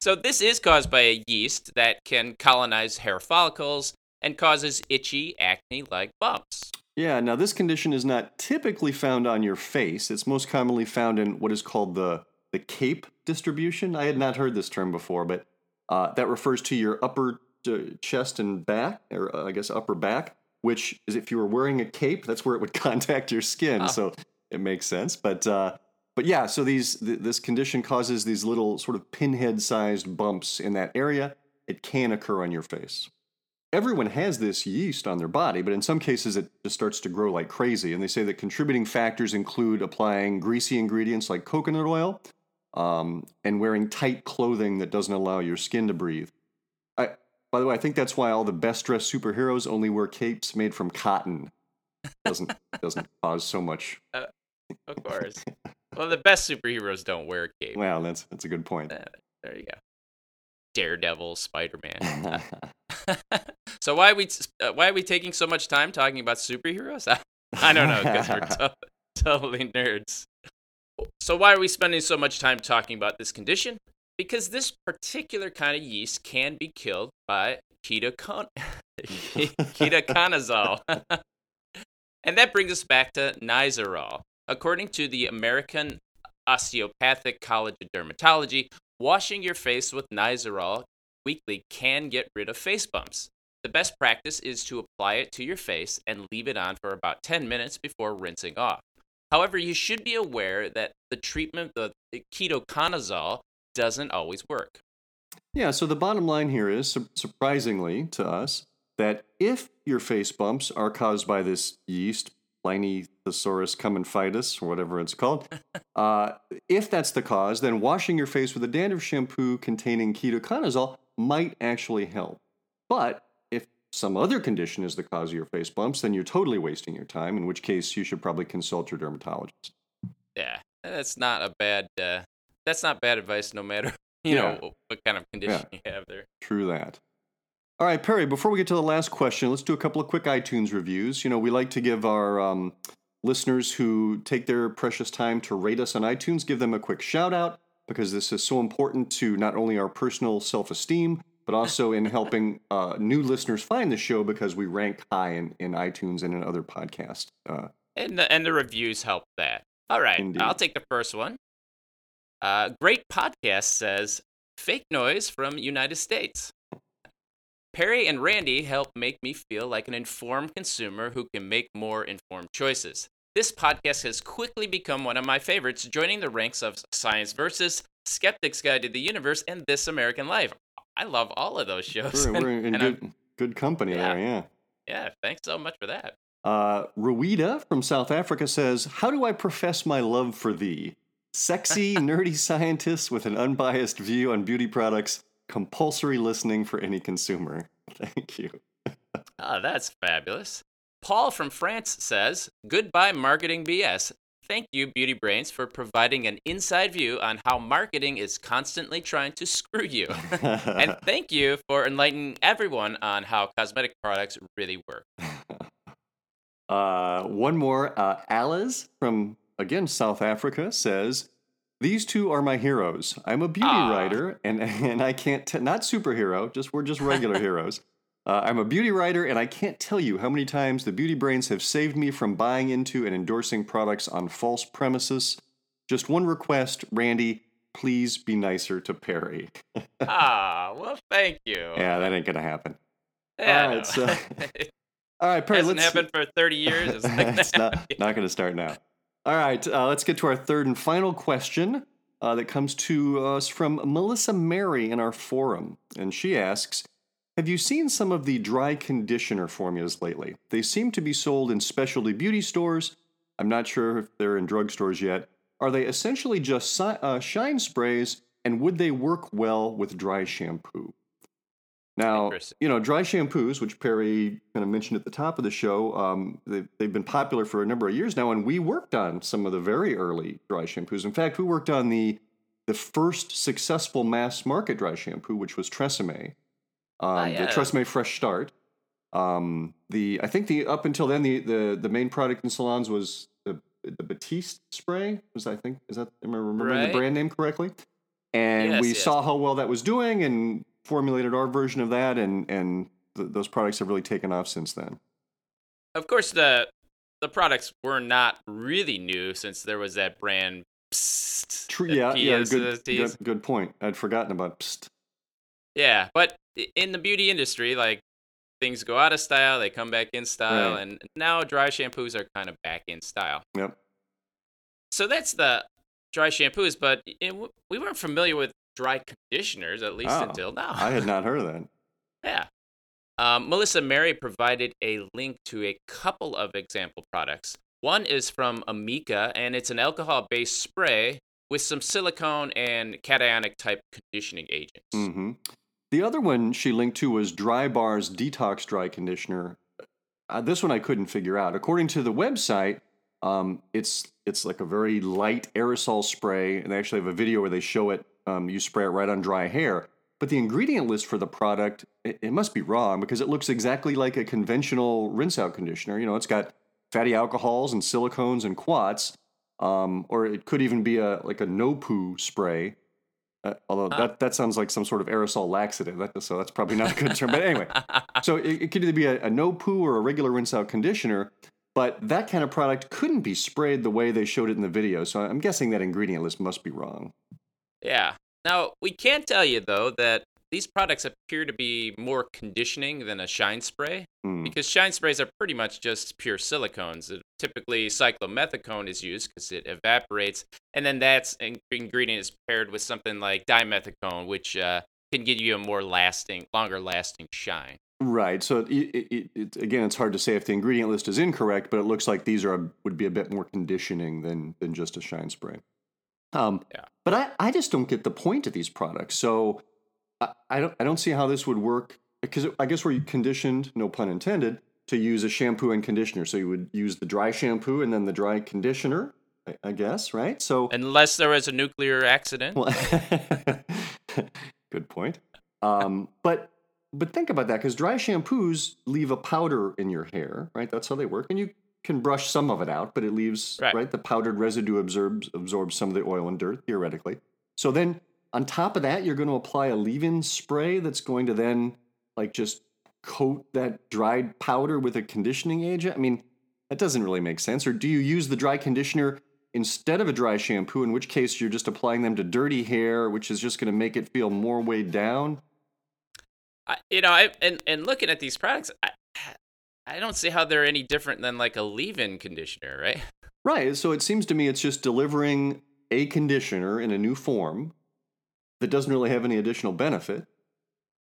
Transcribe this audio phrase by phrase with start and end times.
[0.00, 5.38] so this is caused by a yeast that can colonize hair follicles and causes itchy
[5.38, 6.72] acne-like bumps.
[6.96, 7.20] Yeah.
[7.20, 10.10] Now, this condition is not typically found on your face.
[10.10, 13.96] It's most commonly found in what is called the the cape distribution.
[13.96, 15.44] I had not heard this term before, but
[15.88, 17.36] uh, that refers to your upper uh,
[18.02, 20.36] chest and back, or uh, I guess upper back.
[20.62, 23.82] Which is if you were wearing a cape, that's where it would contact your skin.
[23.82, 23.86] Oh.
[23.86, 24.12] So
[24.50, 25.16] it makes sense.
[25.16, 25.76] But uh,
[26.16, 30.72] but yeah, so these th- this condition causes these little sort of pinhead-sized bumps in
[30.74, 31.34] that area.
[31.66, 33.10] It can occur on your face.
[33.72, 37.08] Everyone has this yeast on their body, but in some cases it just starts to
[37.08, 37.92] grow like crazy.
[37.92, 42.22] And they say that contributing factors include applying greasy ingredients like coconut oil
[42.74, 46.30] um, and wearing tight clothing that doesn't allow your skin to breathe.
[47.54, 50.06] I, by the way, I think that's why all the best dressed superheroes only wear
[50.06, 51.50] capes made from cotton.
[52.24, 54.00] Doesn't doesn't cause so much.
[54.12, 55.36] Of course.
[55.96, 57.76] well, the best superheroes don't wear capes.
[57.76, 58.92] Well, that's that's a good point.
[58.92, 59.04] Uh,
[59.42, 59.78] there you go.
[60.74, 62.42] Daredevil, Spider-Man.
[63.80, 64.28] so why are we
[64.60, 67.06] uh, why are we taking so much time talking about superheroes?
[67.56, 68.74] I don't know because we're to-
[69.16, 70.24] totally nerds.
[71.20, 73.78] So why are we spending so much time talking about this condition?
[74.16, 78.46] Because this particular kind of yeast can be killed by ketocon-
[79.00, 80.80] ketoconazole.
[82.24, 84.20] and that brings us back to Nizoral.
[84.46, 85.98] According to the American
[86.46, 88.68] Osteopathic College of Dermatology,
[89.00, 90.84] washing your face with Nizoral
[91.24, 93.28] weekly can get rid of face bumps.
[93.62, 96.90] The best practice is to apply it to your face and leave it on for
[96.90, 98.80] about 10 minutes before rinsing off.
[99.32, 103.40] However, you should be aware that the treatment of eh, ketoconazole
[103.74, 104.80] doesn't always work.
[105.52, 108.66] Yeah, so the bottom line here is, su- surprisingly to us,
[108.98, 112.30] that if your face bumps are caused by this yeast,
[112.62, 115.46] Pliny thesaurus cuminfitis, or whatever it's called,
[115.96, 116.32] uh,
[116.66, 121.56] if that's the cause, then washing your face with a dandruff shampoo containing ketoconazole might
[121.60, 122.38] actually help.
[122.88, 126.56] But if some other condition is the cause of your face bumps, then you're totally
[126.56, 129.72] wasting your time, in which case you should probably consult your dermatologist.
[130.34, 131.88] Yeah, that's not a bad.
[132.00, 132.22] Uh,
[132.66, 133.92] that's not bad advice, no matter
[134.24, 134.42] you Yeah.
[134.58, 136.24] know what, kind of condition you have there.
[136.40, 136.98] True that.
[137.80, 140.06] All right, Perry, before we get to the last question, let's do a couple of
[140.08, 141.24] quick iTunes reviews.
[141.24, 142.72] You know, we like to give our um,
[143.24, 147.02] listeners who take their precious time to rate us on iTunes, give them a quick
[147.02, 151.54] shout out because this is so important to not only our personal self esteem, but
[151.54, 155.72] also in helping uh, new listeners find the show because we rank high in, in
[155.72, 157.26] iTunes and in other podcasts.
[157.48, 159.64] Uh, And the, and the reviews help that.
[159.90, 160.40] All right, Indeed.
[160.40, 161.36] I'll take the first one.
[162.44, 164.20] Uh, great podcast says
[164.58, 166.52] fake noise from United States.
[167.72, 172.04] Perry and Randy help make me feel like an informed consumer who can make more
[172.04, 173.08] informed choices.
[173.34, 177.82] This podcast has quickly become one of my favorites, joining the ranks of Science Versus,
[178.04, 180.52] Skeptic's Guide to the Universe, and This American Life.
[180.98, 182.26] I love all of those shows.
[182.28, 184.14] we're, we're in and good, good company Yeah.
[184.14, 184.42] there, yeah.
[184.86, 186.14] yeah, thanks so much for that.
[186.44, 190.94] Uh, Ruida from South Africa says, How do I profess my love for thee?
[191.36, 197.68] Sexy, nerdy scientists with an unbiased view on beauty products, compulsory listening for any consumer.
[197.90, 198.50] Thank you.
[199.40, 200.62] Oh, that's fabulous.
[201.02, 204.12] Paul from France says, Goodbye, marketing BS.
[204.46, 209.32] Thank you, Beauty Brains, for providing an inside view on how marketing is constantly trying
[209.32, 210.06] to screw you.
[210.40, 215.04] and thank you for enlightening everyone on how cosmetic products really work.
[216.66, 217.96] Uh, one more.
[217.98, 221.28] Uh, Alice from, again, South Africa says,
[221.80, 223.18] These two are my heroes.
[223.24, 227.38] I'm a beauty writer, and, and I can't, t- not superhero, just we're just regular
[227.40, 227.80] heroes.
[228.26, 231.12] Uh, I'm a beauty writer, and I can't tell you how many times the beauty
[231.14, 235.36] brains have saved me from buying into and endorsing products on false premises.
[235.90, 237.42] Just one request, Randy,
[237.74, 239.48] please be nicer to Perry.
[240.06, 241.56] Ah, well, thank you.
[241.76, 242.74] Yeah, that ain't gonna happen.
[243.38, 244.06] Yeah, All right, so-
[244.54, 244.70] it
[245.20, 245.92] All right, Perry, hasn't let's.
[245.94, 246.94] happened for 30 years.
[246.94, 248.76] It's like it's not not going to start now.
[249.26, 251.86] All right, uh, let's get to our third and final question
[252.20, 256.84] uh, that comes to us from Melissa Mary in our forum, and she asks.
[257.36, 260.36] Have you seen some of the dry conditioner formulas lately?
[260.50, 262.96] They seem to be sold in specialty beauty stores.
[263.38, 265.28] I'm not sure if they're in drugstores yet.
[265.58, 270.24] Are they essentially just si- uh, shine sprays, and would they work well with dry
[270.24, 270.92] shampoo?
[271.96, 275.50] Now, you know, dry shampoos, which Perry kind of mentioned at the top of the
[275.50, 278.96] show, um, they've, they've been popular for a number of years now, and we worked
[278.96, 281.04] on some of the very early dry shampoos.
[281.04, 282.18] In fact, we worked on the
[282.66, 286.34] the first successful mass market dry shampoo, which was Tresemme, um,
[287.00, 287.44] Ah, yeah.
[287.46, 288.52] the Tresemme Fresh Start.
[289.12, 292.90] Um, the I think the up until then the the, the main product in salons
[292.90, 295.20] was the the Batiste spray.
[295.34, 296.86] Was I think is that am I remembering Right.
[296.86, 297.70] the brand name correctly?
[298.32, 298.98] And Yes, we yes.
[298.98, 303.28] saw how well that was doing and formulated our version of that, and and th-
[303.32, 304.98] those products have really taken off since then.
[305.94, 306.68] Of course, the
[307.20, 310.62] the products were not really new since there was that brand.
[310.92, 311.88] Psst, True.
[311.88, 312.14] Yeah.
[312.14, 312.42] Yeah.
[312.44, 313.16] Good, good.
[313.22, 313.74] Good point.
[313.80, 314.60] I'd forgotten about.
[314.60, 314.86] Psst.
[315.74, 316.36] Yeah, but
[316.76, 318.00] in the beauty industry, like
[318.60, 320.82] things go out of style, they come back in style, Right.
[320.82, 323.42] and now dry shampoos are kind of back in style.
[323.56, 323.76] Yep.
[324.92, 325.64] So that's the
[326.12, 327.34] dry shampoos, but it,
[327.68, 330.72] we weren't familiar with dry conditioners at least Oh, until now.
[330.74, 331.64] I had not heard of that.
[332.24, 332.44] Yeah.
[333.18, 337.54] Um, Melissa Mary provided a link to a couple of example products.
[337.82, 341.18] One is from Amika, and it's an alcohol based spray
[341.50, 344.86] with some silicone and cationic type conditioning agents.
[344.94, 345.32] hmm
[345.90, 349.58] The other one she linked to was Drybar's Detox Dry Conditioner.
[350.30, 351.54] Uh, this one I couldn't figure out.
[351.54, 352.80] According to the website,
[353.22, 357.42] um, it's it's like a very light aerosol spray, and they actually have a video
[357.42, 358.06] where they show it.
[358.26, 359.88] Um, you spray it right on dry hair.
[360.20, 363.48] But the ingredient list for the product, it, it must be wrong because it looks
[363.48, 365.98] exactly like a conventional rinse out conditioner.
[365.98, 366.54] You know, it's got
[366.92, 369.16] fatty alcohols and silicones and quats,
[369.60, 372.76] um, or it could even be a like a no poo spray.
[373.42, 376.76] Uh, although that, that sounds like some sort of aerosol laxative, that, so that's probably
[376.76, 377.30] not a good term.
[377.30, 377.66] But anyway,
[378.22, 380.68] so it, it could either be a, a no poo or a regular rinse out
[380.68, 381.30] conditioner,
[381.74, 384.68] but that kind of product couldn't be sprayed the way they showed it in the
[384.68, 385.04] video.
[385.04, 387.12] So I'm guessing that ingredient list must be wrong.
[387.84, 388.14] Yeah.
[388.44, 393.18] Now, we can tell you, though, that these products appear to be more conditioning than
[393.20, 394.42] a shine spray Hmm.
[394.44, 397.12] because shine sprays are pretty much just pure silicones.
[397.14, 402.70] Uh, Typically, cyclomethicone is used because it evaporates, and then that's in- ingredient is paired
[402.70, 404.80] with something like dimethicone, which uh,
[405.12, 407.76] can give you a more lasting, longer lasting shine.
[408.00, 408.42] Right.
[408.42, 411.18] So it, it, it, it, again, it's hard to say if the ingredient list is
[411.18, 414.72] incorrect, but it looks like these are would be a bit more conditioning than than
[414.72, 415.58] just a shine spray.
[416.32, 416.84] Um, Yeah.
[417.04, 419.14] But I, I just don't get the point of these products.
[419.14, 419.62] So
[420.20, 423.72] I, I don't I don't see how this would work because I guess we're conditioned,
[423.74, 426.24] no pun intended, to use a shampoo and conditioner.
[426.24, 429.14] So you would use the dry shampoo and then the dry conditioner,
[429.46, 430.40] I, I guess, right?
[430.40, 432.56] So Unless there was a nuclear accident.
[432.56, 432.74] well,
[434.72, 435.18] good point.
[435.62, 436.50] Um, but
[436.92, 440.70] but think about that because dry shampoos leave a powder in your hair, right?
[440.70, 441.50] That's how they work, and you
[441.84, 443.74] can brush some of it out, but it leaves Right.
[443.74, 447.18] right, the powdered residue absorbs absorbs some of the oil and dirt theoretically.
[447.56, 448.00] So then
[448.32, 451.76] on top of that, you're going to apply a leave-in spray that's going to then
[452.16, 452.62] like just
[453.02, 455.94] coat that dried powder with a conditioning agent.
[455.94, 456.24] I mean,
[456.70, 457.66] that doesn't really make sense.
[457.66, 459.18] Or do you use the dry conditioner
[459.52, 463.08] instead of a dry shampoo, in which case you're just applying them to dirty hair,
[463.10, 465.40] which is just going to make it feel more weighed down?
[466.66, 468.90] I, you know, I, and and looking at these products, I,
[469.86, 473.02] I don't see how they're any different than like a leave-in conditioner, right?
[473.44, 473.76] Right.
[473.76, 477.74] So it seems to me it's just delivering a conditioner in a new form
[478.60, 480.26] that doesn't really have any additional benefit.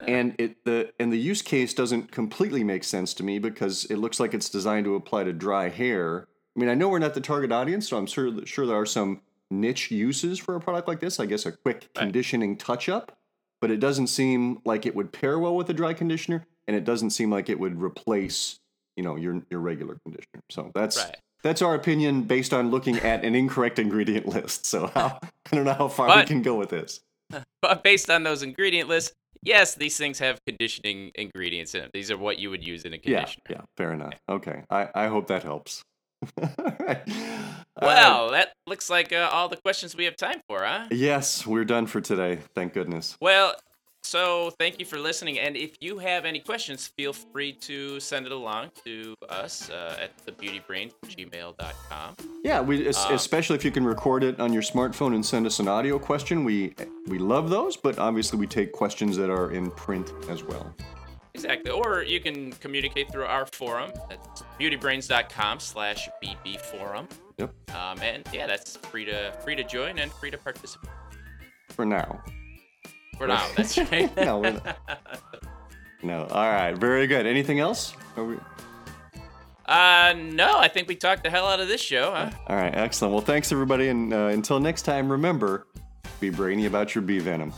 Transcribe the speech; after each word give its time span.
Uh-huh. 0.01 0.11
And 0.11 0.35
it 0.39 0.65
the 0.65 0.93
and 0.99 1.13
the 1.13 1.19
use 1.19 1.43
case 1.43 1.73
doesn't 1.73 2.11
completely 2.11 2.65
make 2.65 2.83
sense 2.83 3.15
to 3.15 3.23
me 3.23 3.39
because 3.39 3.85
it 3.85 3.97
looks 3.97 4.19
like 4.19 4.35
it's 4.35 4.49
designed 4.49 4.85
to 4.87 4.97
apply 4.97 5.25
to 5.25 5.33
dry 5.33 5.69
hair. 5.69 6.27
I 6.57 6.61
mean, 6.61 6.69
I 6.69 6.75
know 6.75 6.89
we're 6.89 6.99
not 6.99 7.15
the 7.15 7.21
target 7.21 7.53
audience, 7.53 7.89
so 7.89 7.97
I'm 7.97 8.07
sure 8.07 8.45
sure 8.45 8.67
there 8.67 8.77
are 8.77 8.87
some 8.87 9.21
niche 9.51 9.93
uses 9.93 10.41
for 10.41 10.57
a 10.57 10.61
product 10.61 10.89
like 10.89 10.99
this. 10.99 11.21
I 11.21 11.27
guess 11.27 11.47
a 11.47 11.53
quick 11.53 11.89
Right. 11.95 12.03
conditioning 12.05 12.57
touch 12.57 12.89
up, 12.89 13.17
but 13.61 13.71
it 13.71 13.79
doesn't 13.79 14.09
seem 14.09 14.61
like 14.65 14.85
it 14.85 14.97
would 14.97 15.13
pair 15.13 15.39
well 15.39 15.55
with 15.55 15.71
a 15.71 15.75
dry 15.75 15.95
conditioner, 15.95 16.47
and 16.67 16.77
it 16.77 16.85
doesn't 16.85 17.11
seem 17.11 17.31
like 17.31 17.49
it 17.49 17.61
would 17.61 17.81
replace 17.81 18.59
you 18.97 19.03
know 19.03 19.17
your 19.17 19.43
your 19.51 19.61
regular 19.61 19.97
conditioner. 20.05 20.43
So 20.51 20.71
that's 20.75 20.97
Right. 20.99 21.17
that's 21.43 21.63
our 21.63 21.75
opinion 21.75 22.23
based 22.23 22.53
on 22.53 22.71
looking 22.71 22.97
at 22.99 23.25
an 23.25 23.35
incorrect 23.35 23.79
ingredient 23.79 24.27
list. 24.29 24.67
So 24.67 24.89
how, 24.95 25.19
I 25.53 25.57
don't 25.57 25.65
know 25.65 25.75
how 25.75 25.89
far 25.89 26.17
we 26.17 26.25
can 26.25 26.43
go 26.43 26.55
with 26.57 26.71
this. 26.71 27.01
But 27.63 27.83
based 27.83 28.11
on 28.11 28.25
those 28.25 28.43
ingredient 28.43 28.89
lists, 28.91 29.13
yes, 29.43 29.75
these 29.75 29.97
things 29.97 30.19
have 30.19 30.39
conditioning 30.47 31.13
ingredients 31.15 31.75
in 31.75 31.81
them. 31.83 31.91
These 31.95 32.11
are 32.11 32.19
what 32.19 32.39
you 32.39 32.51
would 32.51 32.63
use 32.67 32.85
in 32.85 32.93
a 32.93 32.99
conditioner. 32.99 33.43
yeah, 33.49 33.57
yeah 33.57 33.63
fair 33.79 33.93
enough. 33.93 34.13
Okay, 34.29 34.65
I, 34.69 34.89
I 34.95 35.07
hope 35.07 35.29
that 35.29 35.43
helps. 35.43 35.83
All 36.43 36.77
right. 36.81 37.01
Uh, 37.09 37.81
Well, 37.81 38.31
that 38.33 38.53
looks 38.67 38.91
like 38.91 39.13
uh, 39.13 39.29
all 39.33 39.49
the 39.49 39.57
questions 39.57 39.97
we 39.97 40.05
have 40.05 40.17
time 40.17 40.41
for, 40.49 40.63
huh? 40.63 40.87
yes, 40.91 41.47
we're 41.47 41.65
done 41.65 41.87
for 41.87 42.01
today. 42.01 42.39
Thank 42.55 42.75
goodness. 42.75 43.17
Well, 43.21 43.55
so 44.03 44.51
thank 44.59 44.79
you 44.79 44.85
for 44.85 44.99
listening. 44.99 45.39
And 45.39 45.57
if 45.57 45.77
you 45.81 45.99
have 45.99 46.25
any 46.25 46.41
questions, 46.41 46.87
feel 46.87 47.13
free 47.13 47.53
to 47.55 48.01
send 48.01 48.27
it 48.27 48.33
along 48.33 48.71
to 48.85 49.15
us 49.29 49.71
uh, 49.71 49.97
at 50.01 50.11
thebeautybrain@gmail.com. 50.27 52.17
Yeah, 52.45 52.61
we 52.61 52.89
Um, 52.89 53.15
especially 53.15 53.57
if 53.57 53.65
you 53.65 53.71
can 53.71 53.85
record 53.85 54.25
it 54.25 54.41
on 54.41 54.53
your 54.53 54.63
smartphone 54.63 55.15
and 55.15 55.25
send 55.25 55.47
us 55.47 55.61
an 55.61 55.69
audio 55.69 55.99
question. 55.99 56.45
We 56.45 56.75
we 57.07 57.19
love 57.19 57.51
those, 57.51 57.77
but 57.77 57.99
obviously 57.99 58.39
we 58.39 58.47
take 58.47 58.73
questions 58.73 59.17
that 59.17 59.31
are 59.31 59.53
in 59.53 59.71
print 59.71 60.13
as 60.29 60.43
well. 60.43 60.75
Exactly. 61.35 61.71
Or 61.71 62.03
you 62.03 62.21
can 62.21 62.53
communicate 62.53 63.11
through 63.11 63.25
our 63.25 63.47
forum. 63.47 63.91
That's 64.11 64.43
beautybrains.com 64.61 65.61
slash 65.61 66.09
bbforum. 66.23 67.09
Yep. 67.39 67.55
Um, 67.75 68.01
and 68.03 68.29
yeah, 68.33 68.47
that's 68.47 68.77
free 68.77 69.05
to 69.07 69.33
free 69.45 69.57
to 69.57 69.65
join 69.65 69.99
and 69.99 70.13
free 70.13 70.31
to 70.31 70.39
participate. 70.39 70.91
For 71.71 71.87
now. 71.87 72.23
That's 73.57 73.79
right. 73.79 74.15
No, 74.17 74.39
we're 74.39 74.53
not. 74.53 74.79
No. 76.03 76.27
All 76.27 76.51
right. 76.51 76.73
Very 76.77 77.07
good. 77.07 77.27
Anything 77.27 77.61
else? 77.61 77.95
We- 78.17 78.37
uh, 79.67 80.13
no, 80.17 80.59
I 80.59 80.69
think 80.69 80.89
we 80.89 80.97
talked 80.97 81.23
the 81.23 81.31
hell 81.31 81.47
out 81.47 81.61
of 81.61 81.69
this 81.69 81.81
show, 81.81 82.11
huh? 82.11 82.31
All 82.49 82.57
right. 82.57 82.75
Excellent. 82.75 83.15
Well, 83.15 83.23
thanks 83.23 83.53
everybody, 83.53 83.89
and 83.89 84.13
uh, 84.13 84.27
until 84.27 84.59
next 84.61 84.83
time, 84.83 85.11
remember, 85.11 85.67
be 86.21 86.31
brainy 86.31 86.67
about 86.67 86.95
your 86.95 87.03
bee 87.03 87.21
venom. 87.21 87.53